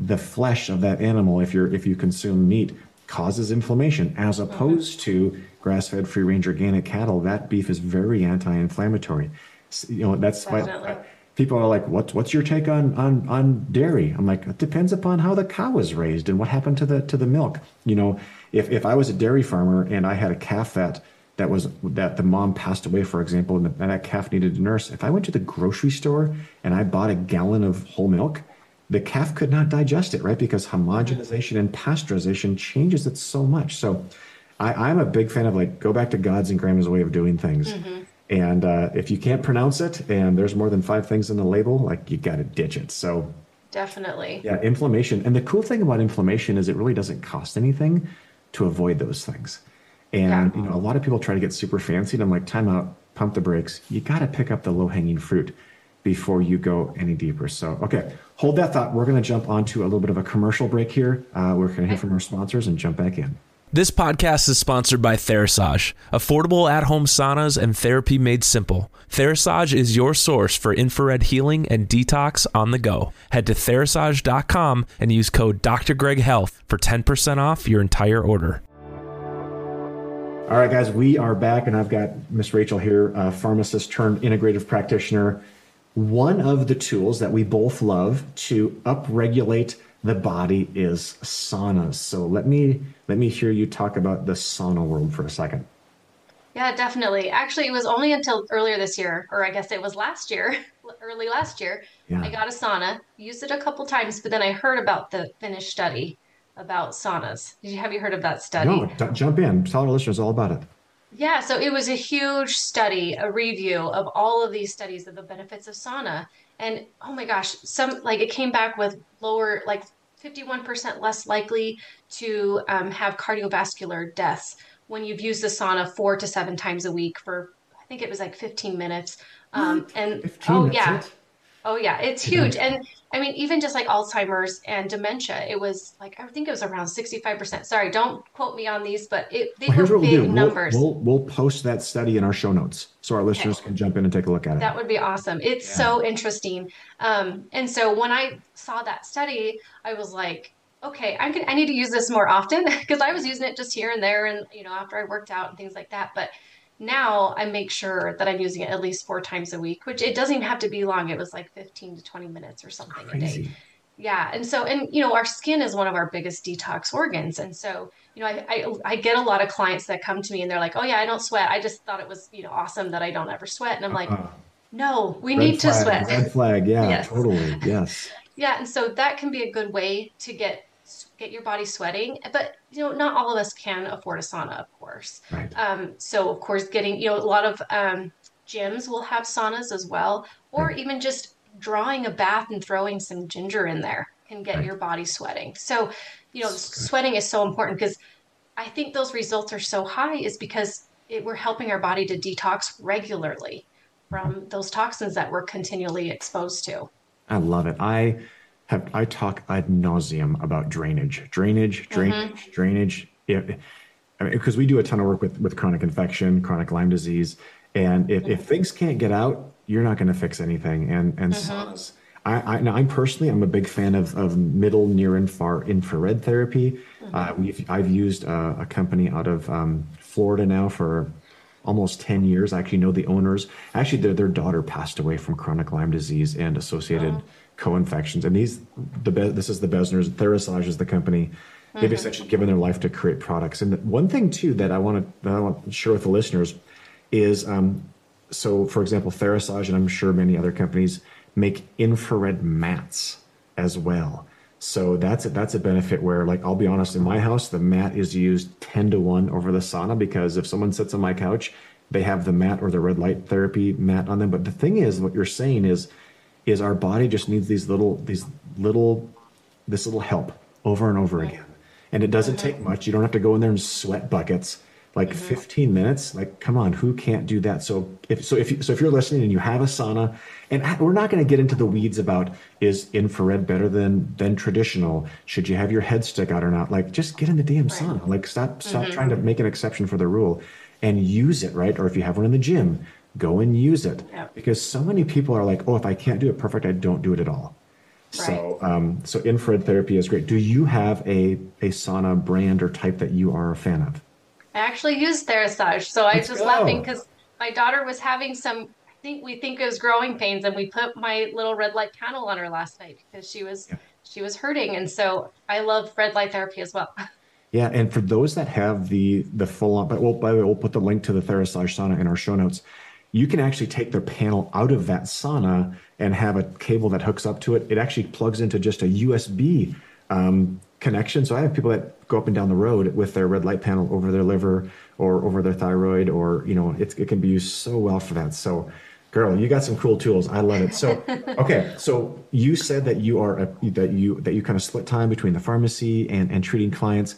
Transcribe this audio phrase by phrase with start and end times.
[0.00, 2.74] the flesh of that animal, if you're if you consume meat,
[3.06, 4.50] causes inflammation as mm-hmm.
[4.50, 9.30] opposed to grass-fed free-range organic cattle that beef is very anti-inflammatory
[9.88, 10.94] you know that's Definitely.
[10.94, 11.04] why
[11.38, 14.92] people are like what's what's your take on on on dairy i'm like it depends
[14.92, 17.94] upon how the cow was raised and what happened to the to the milk you
[17.94, 18.18] know
[18.50, 21.02] if if i was a dairy farmer and i had a calf that
[21.36, 24.56] that was that the mom passed away for example and, the, and that calf needed
[24.56, 27.88] a nurse if i went to the grocery store and i bought a gallon of
[27.90, 28.42] whole milk
[28.90, 30.38] the calf could not digest it, right?
[30.38, 33.76] Because homogenization and pasteurization changes it so much.
[33.76, 34.02] So
[34.58, 37.12] I, I'm a big fan of like go back to God's and grandma's way of
[37.12, 37.72] doing things.
[37.72, 38.04] Mm-hmm.
[38.30, 41.44] And uh, if you can't pronounce it and there's more than five things in the
[41.44, 42.90] label, like you got to ditch it.
[42.90, 43.32] So
[43.70, 44.42] definitely.
[44.44, 45.24] Yeah, inflammation.
[45.24, 48.08] And the cool thing about inflammation is it really doesn't cost anything
[48.52, 49.60] to avoid those things.
[50.12, 50.60] And yeah.
[50.60, 52.68] you know, a lot of people try to get super fancy, and I'm like, time
[52.68, 53.82] out, pump the brakes.
[53.90, 55.54] You got to pick up the low hanging fruit
[56.02, 57.48] before you go any deeper.
[57.48, 58.94] So, okay, hold that thought.
[58.94, 61.24] We're going to jump onto a little bit of a commercial break here.
[61.34, 63.36] Uh, we're going to hear from our sponsors and jump back in.
[63.70, 68.90] This podcast is sponsored by Therasage, affordable at home saunas and therapy made simple.
[69.10, 73.12] Therasage is your source for infrared healing and detox on the go.
[73.30, 75.92] Head to therasage.com and use code Dr.
[75.92, 78.62] Greg Health for 10% off your entire order.
[80.50, 84.22] All right, guys, we are back, and I've got Miss Rachael here, a pharmacist turned
[84.22, 85.42] integrative practitioner
[85.98, 91.94] one of the tools that we both love to upregulate the body is saunas.
[91.94, 95.66] So let me let me hear you talk about the sauna world for a second.
[96.54, 97.30] Yeah, definitely.
[97.30, 100.56] Actually, it was only until earlier this year, or I guess it was last year,
[101.00, 102.20] early last year, yeah.
[102.22, 105.30] I got a sauna, used it a couple times, but then I heard about the
[105.40, 106.18] Finnish study
[106.56, 107.54] about saunas.
[107.62, 108.70] Did you have you heard of that study?
[108.70, 109.64] No, d- jump in.
[109.64, 110.62] Tell our listeners all about it.
[111.12, 115.14] Yeah, so it was a huge study, a review of all of these studies of
[115.14, 116.26] the benefits of sauna.
[116.58, 119.84] And oh my gosh, some like it came back with lower, like
[120.22, 121.78] 51% less likely
[122.10, 124.56] to um, have cardiovascular deaths
[124.88, 128.10] when you've used the sauna four to seven times a week for, I think it
[128.10, 129.18] was like 15 minutes.
[129.52, 130.98] Um, and oh, yeah.
[130.98, 131.12] It?
[131.64, 132.56] Oh yeah, it's huge.
[132.56, 136.50] And I mean, even just like Alzheimer's and dementia, it was like I think it
[136.50, 137.66] was around sixty-five percent.
[137.66, 140.74] Sorry, don't quote me on these, but it they well, were big we'll numbers.
[140.74, 143.66] We'll, we'll, we'll post that study in our show notes so our listeners okay.
[143.66, 144.60] can jump in and take a look at it.
[144.60, 145.40] That would be awesome.
[145.42, 145.84] It's yeah.
[145.84, 146.70] so interesting.
[147.00, 151.54] Um, and so when I saw that study, I was like, okay, I can I
[151.54, 154.26] need to use this more often because I was using it just here and there,
[154.26, 156.30] and you know after I worked out and things like that, but
[156.78, 160.02] now I make sure that I'm using it at least four times a week, which
[160.02, 161.10] it doesn't even have to be long.
[161.10, 163.42] It was like 15 to 20 minutes or something Crazy.
[163.42, 163.50] a day.
[163.96, 164.30] Yeah.
[164.32, 167.40] And so, and you know, our skin is one of our biggest detox organs.
[167.40, 170.32] And so, you know, I, I, I get a lot of clients that come to
[170.32, 171.50] me and they're like, oh yeah, I don't sweat.
[171.50, 173.76] I just thought it was, you know, awesome that I don't ever sweat.
[173.76, 174.28] And I'm like, uh-huh.
[174.70, 176.06] no, we red need flag, to sweat.
[176.06, 176.68] Red flag.
[176.68, 177.08] Yeah, yes.
[177.08, 177.56] totally.
[177.64, 178.08] Yes.
[178.36, 178.58] yeah.
[178.58, 180.67] And so that can be a good way to get
[181.18, 182.18] get your body sweating.
[182.32, 185.22] But you know, not all of us can afford a sauna, of course.
[185.30, 185.52] Right.
[185.56, 188.12] Um, so of course, getting you know a lot of um,
[188.46, 190.78] gyms will have saunas as well, or right.
[190.78, 194.64] even just drawing a bath and throwing some ginger in there can get right.
[194.64, 195.54] your body sweating.
[195.54, 195.90] So
[196.32, 197.96] you know, sweating is so important because
[198.56, 202.18] I think those results are so high is because it, we're helping our body to
[202.18, 203.66] detox regularly
[204.10, 206.88] from those toxins that we're continually exposed to.
[207.28, 207.76] I love it.
[207.78, 208.20] I
[208.68, 212.50] have I talk ad nauseum about drainage, drainage, drainage, mm-hmm.
[212.52, 213.08] drainage.
[213.26, 213.56] Because
[214.20, 217.36] I mean, we do a ton of work with with chronic infection, chronic Lyme disease,
[217.74, 218.32] and if, mm-hmm.
[218.32, 220.90] if things can't get out, you're not going to fix anything.
[220.90, 221.70] And and mm-hmm.
[221.70, 221.92] saunas,
[222.26, 225.64] I, I now I'm personally I'm a big fan of of middle, near, and far
[225.64, 226.72] infrared therapy.
[227.02, 227.14] Mm-hmm.
[227.14, 231.10] Uh, we've I've used uh, a company out of um, Florida now for
[231.64, 232.54] almost 10 years.
[232.54, 233.46] I actually know the owners.
[233.74, 237.22] Actually, their, their daughter passed away from chronic Lyme disease and associated oh.
[237.58, 238.24] Co-infections.
[238.24, 238.60] And these,
[239.04, 240.08] the this is the Besners.
[240.08, 241.26] Therasage is the company.
[241.26, 241.80] Mm-hmm.
[241.80, 243.60] They've essentially given their life to create products.
[243.60, 246.08] And one thing too that I want to that I want to share with the
[246.08, 246.54] listeners
[247.12, 247.82] is, um,
[248.30, 251.00] so for example, Therasage and I'm sure many other companies
[251.36, 253.18] make infrared mats
[253.56, 254.26] as well.
[254.60, 257.60] So that's a, that's a benefit where, like, I'll be honest, in my house, the
[257.60, 261.14] mat is used 10 to 1 over the sauna because if someone sits on my
[261.14, 261.52] couch,
[261.90, 264.30] they have the mat or the red light therapy mat on them.
[264.30, 265.88] But the thing is, what you're saying is,
[266.48, 268.24] is our body just needs these little, these
[268.56, 269.08] little,
[269.66, 270.32] this little help
[270.64, 271.44] over and over again.
[271.92, 272.86] And it doesn't take much.
[272.86, 274.62] You don't have to go in there and sweat buckets
[274.94, 275.34] like mm-hmm.
[275.34, 278.72] 15 minutes like come on who can't do that so if so if you, so
[278.72, 280.16] if you're listening and you have a sauna
[280.50, 282.30] and we're not going to get into the weeds about
[282.60, 286.70] is infrared better than than traditional should you have your head stick out or not
[286.70, 288.92] like just get in the damn sauna like stop stop mm-hmm.
[288.92, 290.42] trying to make an exception for the rule
[290.82, 292.84] and use it right or if you have one in the gym
[293.16, 294.28] go and use it yeah.
[294.34, 297.02] because so many people are like oh if i can't do it perfect i don't
[297.02, 297.56] do it at all
[298.16, 298.26] Right.
[298.26, 300.26] So, um, so infrared therapy is great.
[300.26, 304.00] Do you have a a sauna brand or type that you are a fan of?
[304.54, 305.84] I actually use Therasage.
[305.84, 307.06] So I was just laughing because
[307.38, 310.66] my daughter was having some, I think we think it was growing pains, and we
[310.66, 313.76] put my little red light panel on her last night because she was yeah.
[314.04, 316.88] she was hurting, and so I love red light therapy as well.
[317.50, 320.44] Yeah, and for those that have the the full on, but well, by the way,
[320.44, 322.60] we'll put the link to the Therasage sauna in our show notes.
[323.12, 327.02] You can actually take their panel out of that sauna and have a cable that
[327.02, 327.66] hooks up to it.
[327.70, 329.74] It actually plugs into just a USB
[330.10, 331.24] um, connection.
[331.24, 333.60] So I have people that go up and down the road with their red light
[333.60, 337.28] panel over their liver or over their thyroid, or you know, it, it can be
[337.28, 338.34] used so well for that.
[338.34, 338.70] So,
[339.10, 340.28] girl, you got some cool tools.
[340.28, 340.74] I love it.
[340.74, 341.02] So,
[341.38, 344.86] okay, so you said that you are a, that you that you kind of split
[344.86, 347.16] time between the pharmacy and and treating clients.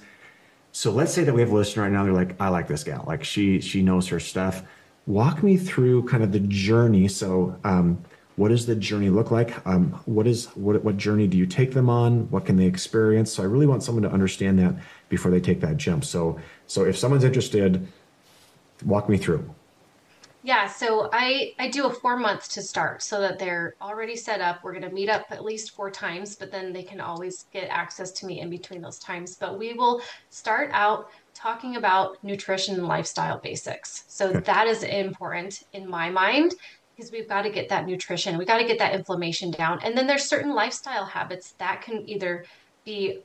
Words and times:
So 0.72 0.92
let's 0.92 1.12
say 1.12 1.24
that 1.24 1.34
we 1.34 1.40
have 1.40 1.50
a 1.50 1.54
listener 1.54 1.82
right 1.82 1.92
now. 1.92 2.04
They're 2.04 2.12
like, 2.12 2.40
I 2.40 2.48
like 2.48 2.68
this 2.68 2.84
gal. 2.84 3.04
Like 3.06 3.24
she 3.24 3.60
she 3.60 3.82
knows 3.82 4.08
her 4.08 4.20
stuff. 4.20 4.62
Walk 5.06 5.42
me 5.42 5.56
through 5.56 6.04
kind 6.04 6.22
of 6.22 6.32
the 6.32 6.40
journey. 6.40 7.08
So. 7.08 7.58
Um, 7.64 8.04
what 8.40 8.48
does 8.48 8.64
the 8.64 8.74
journey 8.74 9.10
look 9.10 9.30
like? 9.30 9.66
Um, 9.66 9.90
what 10.06 10.26
is 10.26 10.46
what 10.56 10.82
what 10.82 10.96
journey 10.96 11.26
do 11.26 11.36
you 11.36 11.44
take 11.44 11.74
them 11.74 11.90
on? 11.90 12.30
What 12.30 12.46
can 12.46 12.56
they 12.56 12.64
experience? 12.64 13.30
So 13.30 13.42
I 13.42 13.46
really 13.46 13.66
want 13.66 13.82
someone 13.82 14.02
to 14.04 14.10
understand 14.10 14.58
that 14.60 14.76
before 15.10 15.30
they 15.30 15.40
take 15.40 15.60
that 15.60 15.76
jump. 15.76 16.06
So 16.06 16.40
so 16.66 16.84
if 16.86 16.96
someone's 16.96 17.24
interested, 17.24 17.86
walk 18.82 19.10
me 19.10 19.18
through. 19.18 19.54
Yeah, 20.42 20.68
so 20.68 21.10
I 21.12 21.52
I 21.58 21.68
do 21.68 21.86
a 21.86 21.92
four 21.92 22.16
months 22.16 22.48
to 22.54 22.62
start 22.62 23.02
so 23.02 23.20
that 23.20 23.38
they're 23.38 23.74
already 23.82 24.16
set 24.16 24.40
up. 24.40 24.64
We're 24.64 24.72
going 24.72 24.88
to 24.88 24.94
meet 24.94 25.10
up 25.10 25.26
at 25.30 25.44
least 25.44 25.72
four 25.72 25.90
times, 25.90 26.34
but 26.34 26.50
then 26.50 26.72
they 26.72 26.82
can 26.82 26.98
always 26.98 27.44
get 27.52 27.68
access 27.68 28.10
to 28.12 28.26
me 28.26 28.40
in 28.40 28.48
between 28.48 28.80
those 28.80 28.98
times. 28.98 29.36
But 29.36 29.58
we 29.58 29.74
will 29.74 30.00
start 30.30 30.70
out 30.72 31.10
talking 31.34 31.76
about 31.76 32.22
nutrition 32.22 32.74
and 32.74 32.86
lifestyle 32.86 33.38
basics. 33.38 34.04
So 34.08 34.32
that 34.32 34.66
is 34.66 34.82
important 34.82 35.62
in 35.72 35.88
my 35.88 36.10
mind 36.10 36.54
because 36.96 37.12
we've 37.12 37.28
got 37.28 37.42
to 37.42 37.50
get 37.50 37.68
that 37.70 37.86
nutrition, 37.86 38.36
we 38.36 38.44
got 38.44 38.58
to 38.58 38.66
get 38.66 38.78
that 38.78 38.94
inflammation 38.94 39.50
down. 39.50 39.80
And 39.82 39.96
then 39.96 40.06
there's 40.06 40.24
certain 40.24 40.54
lifestyle 40.54 41.06
habits 41.06 41.52
that 41.52 41.80
can 41.80 42.06
either 42.08 42.44
be, 42.84 43.20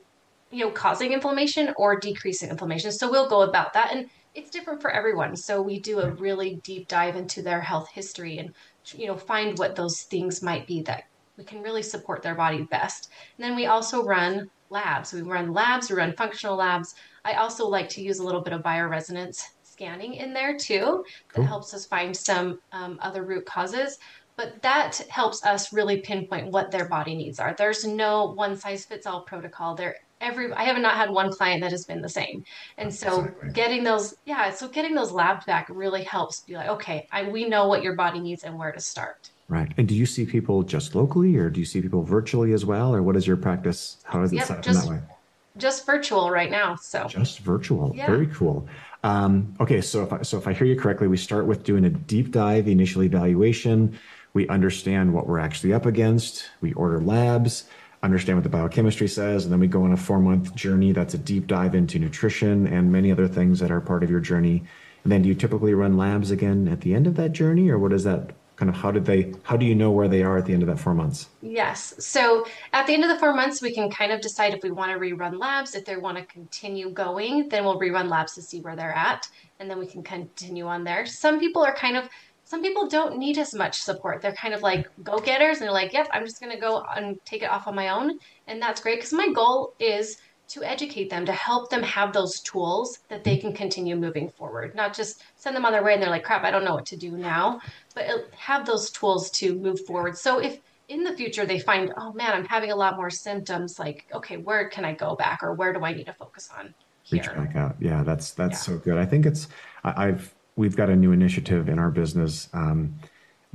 you 0.50 0.64
know, 0.64 0.70
causing 0.70 1.12
inflammation 1.12 1.74
or 1.76 1.98
decreasing 2.00 2.48
inflammation. 2.48 2.90
So 2.90 3.10
we'll 3.10 3.28
go 3.28 3.42
about 3.42 3.74
that. 3.74 3.92
And 3.92 4.08
it's 4.34 4.50
different 4.50 4.80
for 4.80 4.90
everyone. 4.90 5.36
So 5.36 5.60
we 5.60 5.78
do 5.78 6.00
a 6.00 6.06
mm-hmm. 6.06 6.22
really 6.22 6.60
deep 6.64 6.88
dive 6.88 7.16
into 7.16 7.42
their 7.42 7.60
health 7.60 7.90
history 7.92 8.38
and, 8.38 8.54
you 8.94 9.06
know, 9.06 9.16
find 9.16 9.58
what 9.58 9.76
those 9.76 10.02
things 10.02 10.42
might 10.42 10.66
be 10.66 10.82
that 10.82 11.04
we 11.36 11.44
can 11.44 11.62
really 11.62 11.82
support 11.82 12.22
their 12.22 12.34
body 12.34 12.62
best. 12.62 13.10
And 13.36 13.44
then 13.44 13.56
we 13.56 13.66
also 13.66 14.02
run 14.02 14.50
labs. 14.70 15.12
We 15.12 15.22
run 15.22 15.52
labs, 15.52 15.90
we 15.90 15.96
run 15.96 16.14
functional 16.16 16.56
labs. 16.56 16.94
I 17.24 17.34
also 17.34 17.66
like 17.66 17.88
to 17.90 18.02
use 18.02 18.18
a 18.18 18.24
little 18.24 18.40
bit 18.40 18.52
of 18.52 18.62
bioresonance 18.62 19.42
scanning 19.76 20.14
in 20.14 20.32
there 20.32 20.56
too 20.56 21.04
that 21.34 21.42
helps 21.42 21.74
us 21.74 21.84
find 21.84 22.16
some 22.16 22.58
um, 22.72 22.98
other 23.02 23.24
root 23.24 23.44
causes 23.44 23.98
but 24.36 24.60
that 24.62 24.96
helps 25.08 25.44
us 25.44 25.72
really 25.72 26.00
pinpoint 26.00 26.50
what 26.50 26.70
their 26.70 26.88
body 26.88 27.14
needs 27.14 27.38
are 27.38 27.54
there's 27.58 27.84
no 27.84 28.32
one 28.32 28.56
size 28.56 28.86
fits 28.86 29.06
all 29.06 29.20
protocol 29.20 29.74
there 29.74 29.96
every 30.22 30.50
i 30.54 30.62
have 30.62 30.78
not 30.78 30.94
had 30.94 31.10
one 31.10 31.30
client 31.30 31.60
that 31.60 31.72
has 31.72 31.84
been 31.84 32.00
the 32.00 32.08
same 32.08 32.42
and 32.78 32.94
so 32.94 33.20
exactly. 33.20 33.50
getting 33.50 33.84
those 33.84 34.14
yeah 34.24 34.50
so 34.50 34.66
getting 34.66 34.94
those 34.94 35.12
labs 35.12 35.44
back 35.44 35.66
really 35.68 36.04
helps 36.04 36.40
be 36.40 36.54
like 36.54 36.68
okay 36.68 37.06
I, 37.12 37.24
we 37.24 37.46
know 37.46 37.68
what 37.68 37.82
your 37.82 37.96
body 37.96 38.20
needs 38.20 38.44
and 38.44 38.58
where 38.58 38.72
to 38.72 38.80
start 38.80 39.30
right 39.48 39.72
and 39.76 39.86
do 39.86 39.94
you 39.94 40.06
see 40.06 40.26
people 40.26 40.62
just 40.62 40.94
locally 40.94 41.36
or 41.36 41.50
do 41.50 41.60
you 41.60 41.66
see 41.66 41.80
people 41.80 42.02
virtually 42.02 42.52
as 42.52 42.64
well 42.64 42.94
or 42.94 43.02
what 43.02 43.16
is 43.16 43.26
your 43.26 43.36
practice 43.36 43.98
how 44.04 44.22
is 44.22 44.32
it 44.32 44.36
yep, 44.36 44.46
set 44.46 44.58
up 44.58 44.64
just, 44.64 44.84
in 44.84 44.94
that 44.94 45.00
way 45.00 45.08
just 45.56 45.86
virtual 45.86 46.30
right 46.30 46.50
now 46.50 46.74
so 46.76 47.06
just 47.06 47.38
virtual 47.38 47.92
yeah. 47.94 48.06
very 48.06 48.26
cool 48.26 48.68
um, 49.06 49.54
okay, 49.60 49.80
so 49.82 50.02
if 50.02 50.12
I, 50.12 50.22
so 50.22 50.36
if 50.36 50.48
I 50.48 50.52
hear 50.52 50.66
you 50.66 50.74
correctly, 50.74 51.06
we 51.06 51.16
start 51.16 51.46
with 51.46 51.62
doing 51.62 51.84
a 51.84 51.90
deep 51.90 52.32
dive 52.32 52.66
initial 52.66 53.04
evaluation. 53.04 53.96
We 54.32 54.48
understand 54.48 55.14
what 55.14 55.28
we're 55.28 55.38
actually 55.38 55.72
up 55.72 55.86
against. 55.86 56.50
We 56.60 56.72
order 56.72 57.00
labs, 57.00 57.68
understand 58.02 58.38
what 58.38 58.42
the 58.42 58.48
biochemistry 58.48 59.06
says, 59.06 59.44
and 59.44 59.52
then 59.52 59.60
we 59.60 59.68
go 59.68 59.84
on 59.84 59.92
a 59.92 59.96
four 59.96 60.18
month 60.18 60.56
journey. 60.56 60.90
That's 60.90 61.14
a 61.14 61.18
deep 61.18 61.46
dive 61.46 61.76
into 61.76 62.00
nutrition 62.00 62.66
and 62.66 62.90
many 62.90 63.12
other 63.12 63.28
things 63.28 63.60
that 63.60 63.70
are 63.70 63.80
part 63.80 64.02
of 64.02 64.10
your 64.10 64.18
journey. 64.18 64.64
And 65.04 65.12
then 65.12 65.22
do 65.22 65.28
you 65.28 65.36
typically 65.36 65.72
run 65.72 65.96
labs 65.96 66.32
again 66.32 66.66
at 66.66 66.80
the 66.80 66.92
end 66.92 67.06
of 67.06 67.14
that 67.14 67.30
journey, 67.32 67.70
or 67.70 67.78
what 67.78 67.92
is 67.92 68.02
that 68.02 68.32
kind 68.56 68.70
of 68.70 68.74
how 68.74 68.90
did 68.90 69.04
they 69.04 69.32
how 69.42 69.56
do 69.56 69.66
you 69.66 69.74
know 69.74 69.90
where 69.90 70.08
they 70.08 70.22
are 70.22 70.38
at 70.38 70.46
the 70.46 70.52
end 70.52 70.62
of 70.62 70.68
that 70.68 70.78
four 70.78 70.94
months? 70.94 71.28
Yes. 71.42 71.94
So 71.98 72.46
at 72.72 72.86
the 72.86 72.94
end 72.94 73.04
of 73.04 73.10
the 73.10 73.18
four 73.18 73.34
months 73.34 73.62
we 73.62 73.74
can 73.74 73.90
kind 73.90 74.12
of 74.12 74.20
decide 74.20 74.54
if 74.54 74.62
we 74.62 74.70
want 74.70 74.92
to 74.92 74.98
rerun 74.98 75.38
labs. 75.38 75.74
If 75.74 75.84
they 75.84 75.96
want 75.96 76.16
to 76.18 76.24
continue 76.24 76.90
going 76.90 77.48
then 77.48 77.64
we'll 77.64 77.78
rerun 77.78 78.08
labs 78.08 78.34
to 78.34 78.42
see 78.42 78.60
where 78.60 78.74
they're 78.74 78.92
at 78.92 79.28
and 79.60 79.70
then 79.70 79.78
we 79.78 79.86
can 79.86 80.02
continue 80.02 80.66
on 80.66 80.84
there. 80.84 81.06
Some 81.06 81.38
people 81.38 81.62
are 81.62 81.74
kind 81.74 81.96
of 81.96 82.08
some 82.44 82.62
people 82.62 82.88
don't 82.88 83.18
need 83.18 83.38
as 83.38 83.54
much 83.54 83.80
support. 83.80 84.22
They're 84.22 84.32
kind 84.32 84.54
of 84.54 84.62
like 84.62 84.88
go-getters 85.02 85.58
and 85.58 85.64
they're 85.64 85.72
like 85.72 85.92
yep 85.92 86.08
i'm 86.12 86.24
just 86.24 86.40
going 86.40 86.52
to 86.52 86.58
go 86.58 86.84
and 86.96 87.18
take 87.24 87.42
it 87.42 87.50
off 87.50 87.66
on 87.66 87.74
my 87.74 87.88
own 87.90 88.18
and 88.46 88.60
that's 88.62 88.80
great 88.80 88.98
because 88.98 89.12
my 89.12 89.28
goal 89.32 89.74
is 89.78 90.16
to 90.48 90.62
educate 90.62 91.10
them, 91.10 91.26
to 91.26 91.32
help 91.32 91.70
them 91.70 91.82
have 91.82 92.12
those 92.12 92.40
tools 92.40 93.00
that 93.08 93.24
they 93.24 93.36
can 93.36 93.52
continue 93.52 93.96
moving 93.96 94.28
forward, 94.28 94.74
not 94.74 94.94
just 94.94 95.22
send 95.36 95.56
them 95.56 95.64
on 95.64 95.72
their 95.72 95.82
way 95.82 95.94
and 95.94 96.02
they're 96.02 96.10
like, 96.10 96.24
crap, 96.24 96.44
I 96.44 96.50
don't 96.50 96.64
know 96.64 96.74
what 96.74 96.86
to 96.86 96.96
do 96.96 97.12
now, 97.12 97.60
but 97.94 98.06
have 98.36 98.64
those 98.64 98.90
tools 98.90 99.30
to 99.32 99.54
move 99.54 99.84
forward. 99.86 100.16
So 100.16 100.38
if 100.38 100.60
in 100.88 101.02
the 101.02 101.16
future 101.16 101.46
they 101.46 101.58
find, 101.58 101.92
oh 101.96 102.12
man, 102.12 102.32
I'm 102.32 102.44
having 102.44 102.70
a 102.70 102.76
lot 102.76 102.96
more 102.96 103.10
symptoms, 103.10 103.78
like, 103.78 104.06
okay, 104.12 104.36
where 104.36 104.68
can 104.68 104.84
I 104.84 104.92
go 104.92 105.16
back 105.16 105.42
or 105.42 105.54
where 105.54 105.72
do 105.72 105.84
I 105.84 105.92
need 105.92 106.06
to 106.06 106.12
focus 106.12 106.48
on? 106.56 106.74
Here? 107.02 107.22
Reach 107.22 107.34
back 107.34 107.56
out. 107.56 107.76
Yeah, 107.80 108.02
that's 108.02 108.32
that's 108.32 108.68
yeah. 108.68 108.74
so 108.74 108.78
good. 108.78 108.98
I 108.98 109.06
think 109.06 109.26
it's 109.26 109.46
I've 109.84 110.34
we've 110.56 110.74
got 110.74 110.90
a 110.90 110.96
new 110.96 111.12
initiative 111.12 111.68
in 111.68 111.78
our 111.78 111.90
business. 111.90 112.48
Um, 112.52 112.96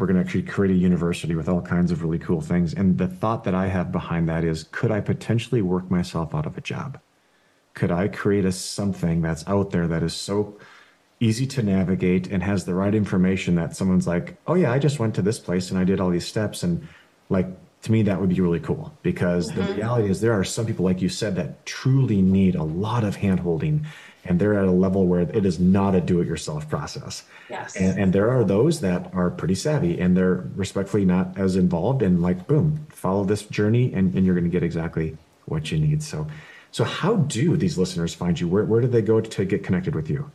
we're 0.01 0.07
going 0.07 0.17
to 0.17 0.23
actually 0.23 0.41
create 0.41 0.73
a 0.73 0.77
university 0.77 1.35
with 1.35 1.47
all 1.47 1.61
kinds 1.61 1.91
of 1.91 2.03
really 2.03 2.17
cool 2.17 2.41
things. 2.41 2.73
And 2.73 2.97
the 2.97 3.07
thought 3.07 3.43
that 3.43 3.53
I 3.53 3.67
have 3.67 3.91
behind 3.91 4.27
that 4.29 4.43
is 4.43 4.63
could 4.63 4.89
I 4.89 4.99
potentially 4.99 5.61
work 5.61 5.91
myself 5.91 6.33
out 6.33 6.47
of 6.47 6.57
a 6.57 6.61
job? 6.61 6.99
Could 7.75 7.91
I 7.91 8.07
create 8.07 8.43
a 8.43 8.51
something 8.51 9.21
that's 9.21 9.47
out 9.47 9.69
there 9.69 9.87
that 9.87 10.01
is 10.01 10.15
so 10.15 10.57
easy 11.19 11.45
to 11.45 11.61
navigate 11.61 12.25
and 12.27 12.41
has 12.41 12.65
the 12.65 12.73
right 12.73 12.95
information 12.95 13.53
that 13.55 13.75
someone's 13.75 14.07
like, 14.07 14.37
oh 14.47 14.55
yeah, 14.55 14.71
I 14.71 14.79
just 14.79 14.99
went 14.99 15.13
to 15.15 15.21
this 15.21 15.37
place 15.37 15.69
and 15.69 15.79
I 15.79 15.83
did 15.83 15.99
all 16.01 16.09
these 16.09 16.27
steps 16.27 16.63
and 16.63 16.87
like 17.29 17.47
to 17.81 17.91
me 17.91 18.03
that 18.03 18.19
would 18.19 18.29
be 18.29 18.39
really 18.41 18.59
cool 18.59 18.93
because 19.01 19.51
mm-hmm. 19.51 19.65
the 19.65 19.73
reality 19.73 20.09
is 20.09 20.21
there 20.21 20.33
are 20.33 20.43
some 20.43 20.65
people 20.65 20.85
like 20.85 21.01
you 21.01 21.09
said 21.09 21.35
that 21.35 21.65
truly 21.65 22.21
need 22.21 22.55
a 22.55 22.63
lot 22.63 23.03
of 23.03 23.17
handholding 23.17 23.85
and 24.23 24.39
they're 24.39 24.57
at 24.57 24.67
a 24.67 24.71
level 24.71 25.07
where 25.07 25.21
it 25.21 25.45
is 25.45 25.59
not 25.59 25.95
a 25.95 26.01
do-it-yourself 26.01 26.69
process. 26.69 27.23
Yes. 27.49 27.75
And, 27.75 27.99
and 27.99 28.13
there 28.13 28.29
are 28.29 28.43
those 28.43 28.81
that 28.81 29.11
are 29.15 29.31
pretty 29.31 29.55
savvy 29.55 29.99
and 29.99 30.15
they're 30.15 30.47
respectfully 30.55 31.05
not 31.05 31.39
as 31.39 31.55
involved 31.55 32.03
and 32.03 32.21
like 32.21 32.47
boom 32.47 32.85
follow 32.89 33.23
this 33.23 33.41
journey 33.43 33.91
and, 33.93 34.13
and 34.13 34.25
you're 34.25 34.35
going 34.35 34.45
to 34.45 34.51
get 34.51 34.61
exactly 34.61 35.17
what 35.45 35.71
you 35.71 35.79
need. 35.79 36.03
So 36.03 36.27
so 36.73 36.83
how 36.85 37.15
do 37.15 37.57
these 37.57 37.77
listeners 37.77 38.13
find 38.13 38.39
you? 38.39 38.47
Where, 38.47 38.63
where 38.63 38.79
do 38.79 38.87
they 38.87 39.01
go 39.01 39.19
to 39.19 39.45
get 39.45 39.63
connected 39.63 39.93
with 39.93 40.09
you 40.09 40.31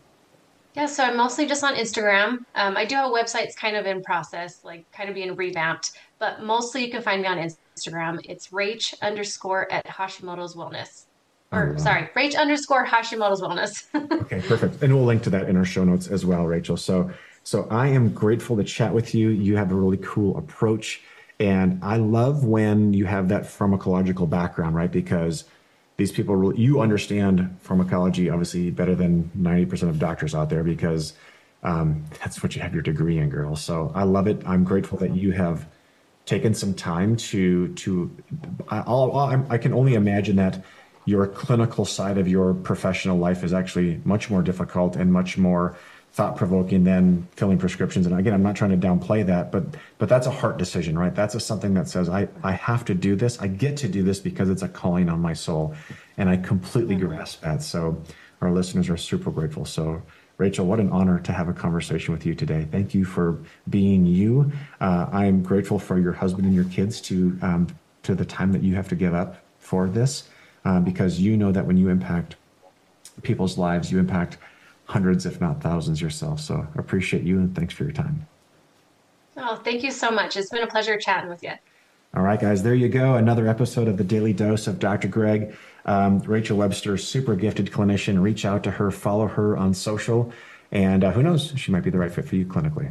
yeah, 0.77 0.85
so 0.85 1.05
I'm 1.05 1.17
mostly 1.17 1.47
just 1.47 1.65
on 1.65 1.75
Instagram. 1.75 2.45
Um, 2.55 2.77
I 2.77 2.85
do 2.85 2.97
have 2.97 3.11
a 3.11 3.13
website; 3.13 3.57
kind 3.57 3.77
of 3.77 3.87
in 3.87 4.03
process, 4.03 4.63
like 4.63 4.91
kind 4.93 5.09
of 5.09 5.15
being 5.15 5.35
revamped. 5.35 5.93
But 6.19 6.43
mostly, 6.43 6.85
you 6.85 6.91
can 6.91 7.01
find 7.01 7.23
me 7.23 7.29
on 7.29 7.39
Instagram. 7.39 8.21
It's 8.25 8.49
Rach 8.49 8.95
underscore 9.01 9.73
at 9.73 9.87
Hashimoto's 9.87 10.55
Wellness. 10.55 11.07
Or 11.51 11.79
sorry, 11.79 12.11
Rach 12.15 12.37
underscore 12.37 12.85
Hashimoto's 12.85 13.41
Wellness. 13.41 13.87
okay, 14.23 14.43
perfect. 14.47 14.83
And 14.83 14.95
we'll 14.95 15.07
link 15.07 15.23
to 15.23 15.31
that 15.31 15.49
in 15.49 15.57
our 15.57 15.65
show 15.65 15.83
notes 15.83 16.09
as 16.09 16.27
well, 16.27 16.45
Rachael. 16.45 16.77
So, 16.77 17.11
so 17.43 17.67
I 17.71 17.87
am 17.87 18.13
grateful 18.13 18.55
to 18.59 18.65
chat 18.65 18.93
with 18.93 19.15
you. 19.15 19.31
You 19.31 19.57
have 19.57 19.73
a 19.73 19.75
really 19.75 19.99
cool 20.03 20.37
approach, 20.37 21.01
and 21.41 21.83
I 21.83 21.97
love 21.97 22.45
when 22.45 22.93
you 22.93 23.07
have 23.07 23.31
that 23.31 23.45
pharmacological 23.45 24.29
background, 24.29 24.77
right? 24.77 24.93
Because 24.93 25.45
these 25.97 26.13
people 26.13 26.37
really, 26.37 26.61
you 26.61 26.81
understand 26.81 27.57
pharmacology 27.61 28.29
obviously 28.31 28.71
better 28.71 28.95
than 28.95 29.31
90% 29.39 29.89
of 29.89 29.99
doctors 29.99 30.35
out 30.35 30.51
there 30.51 30.63
because 30.63 31.15
um, 31.63 32.05
that's 32.21 32.43
what 32.43 32.55
you 32.55 32.63
have 32.63 32.75
your 32.75 32.83
degree 32.83 33.19
in 33.19 33.29
girls 33.31 33.63
so 33.63 33.91
i 33.95 34.03
love 34.05 34.27
it. 34.27 34.43
I'm 34.47 34.63
grateful 34.65 34.99
that 34.99 35.15
you 35.15 35.33
have 35.33 35.67
taken 36.27 36.55
some 36.55 36.75
time 36.75 37.17
to 37.17 37.69
to 37.75 38.11
i 38.69 39.43
i 39.49 39.59
can 39.59 39.73
only 39.73 39.95
imagine 39.95 40.37
that 40.37 40.63
your 41.07 41.27
clinical 41.29 41.85
side 41.85 42.19
of 42.19 42.29
your 42.29 42.53
professional 42.53 43.17
life 43.17 43.45
is 43.45 43.55
actually 43.55 44.01
much 44.05 44.29
more 44.29 44.43
difficult 44.43 44.97
and 44.97 45.13
much 45.13 45.39
more 45.39 45.77
thought 46.17 46.35
provoking 46.35 46.83
than 46.83 47.29
filling 47.37 47.59
prescriptions. 47.59 48.07
And 48.07 48.19
again, 48.19 48.33
I'm 48.33 48.43
not 48.43 48.57
trying 48.57 48.71
to 48.71 48.87
downplay 48.87 49.27
that, 49.27 49.53
but 49.53 49.65
but 49.99 50.09
that's 50.09 50.27
a 50.27 50.31
heart 50.31 50.57
decision, 50.57 50.99
right? 50.99 51.15
That's 51.15 51.35
a, 51.35 51.41
something 51.41 51.75
that 51.75 51.89
says 51.89 52.09
I 52.09 52.27
I 52.43 52.53
have 52.53 52.87
to 52.87 52.95
do 52.95 53.17
this. 53.17 53.39
I 53.39 53.49
get 53.49 53.77
to 53.79 53.89
do 53.89 54.03
this 54.03 54.19
because 54.19 54.49
it's 54.49 54.63
a 54.63 54.69
calling 54.69 55.11
on 55.11 55.21
my 55.21 55.35
soul, 55.35 55.75
and 56.17 56.31
I 56.31 56.39
completely 56.39 56.97
mm-hmm. 56.97 57.09
grasp 57.09 57.43
that. 57.43 57.63
So 57.63 58.03
our 58.41 58.51
listeners 58.51 58.89
are 58.89 58.97
super 58.97 59.31
grateful. 59.31 59.65
So. 59.65 60.03
Rachael, 60.39 60.67
what 60.67 60.81
an 60.81 60.91
honor 60.91 61.19
to 61.21 61.33
have 61.33 61.49
a 61.49 61.55
conversation 61.55 62.13
with 62.13 62.27
you 62.27 62.35
today. 62.35 62.69
Thank 62.71 62.93
you 62.93 63.07
for 63.07 63.39
being 63.71 64.05
you. 64.05 64.53
Uh, 64.83 65.07
I'm 65.11 65.43
grateful 65.43 65.79
for 65.79 65.99
your 65.99 66.13
husband 66.13 66.45
and 66.45 66.55
your 66.55 66.67
kids 66.67 67.01
to 67.09 67.39
um, 67.41 67.69
to 68.03 68.15
the 68.15 68.27
time 68.27 68.53
that 68.53 68.63
you 68.63 68.75
have 68.75 68.87
to 68.91 68.95
give 68.95 69.15
up 69.15 69.39
for 69.59 69.89
this, 69.89 70.29
uh, 70.67 70.81
because 70.81 71.19
you 71.19 71.39
know 71.39 71.53
that 71.53 71.65
when 71.65 71.79
you 71.79 71.89
impact 71.89 72.37
people's 73.23 73.57
lives, 73.57 73.91
you 73.91 73.99
impact 73.99 74.37
hundreds, 74.87 75.27
if 75.27 75.41
not 75.41 75.61
thousands 75.61 76.01
yourself. 76.01 76.41
So 76.41 76.67
appreciate 76.77 77.23
you 77.23 77.39
and 77.39 77.55
thanks 77.55 77.75
for 77.75 77.85
your 77.85 77.93
time. 77.93 78.27
Oh, 79.37 79.57
thank 79.57 79.83
you 79.83 79.91
so 79.91 80.11
much. 80.11 80.37
It's 80.37 80.51
been 80.51 80.63
a 80.63 80.67
pleasure 80.67 80.97
chatting 80.97 81.29
with 81.29 81.43
you. 81.43 81.53
All 82.15 82.23
right, 82.23 82.41
guys, 82.41 82.63
there 82.63 82.75
you 82.75 82.89
go. 82.89 83.17
Another 83.17 83.47
episode 83.47 83.89
of 83.89 83.99
the 83.99 84.05
Daily 84.05 84.33
Dose 84.33 84.67
of 84.67 84.79
Dr. 84.79 85.09
Greg. 85.09 85.55
Um, 85.85 86.21
Rachael 86.21 86.57
Webster, 86.57 86.97
super 86.97 87.37
gifted 87.37 87.71
clinician. 87.71 88.23
Reach 88.23 88.47
out 88.47 88.63
to 88.65 88.71
her, 88.71 88.91
follow 88.91 89.27
her 89.27 89.57
on 89.57 89.75
social, 89.75 90.33
and 90.73 91.05
uh, 91.05 91.13
who 91.13 91.23
knows, 91.23 91.53
she 91.57 91.71
might 91.71 91.85
be 91.85 91.91
the 91.91 91.99
right 91.99 92.11
fit 92.11 92.27
for 92.27 92.37
you 92.37 92.47
clinically. 92.47 92.91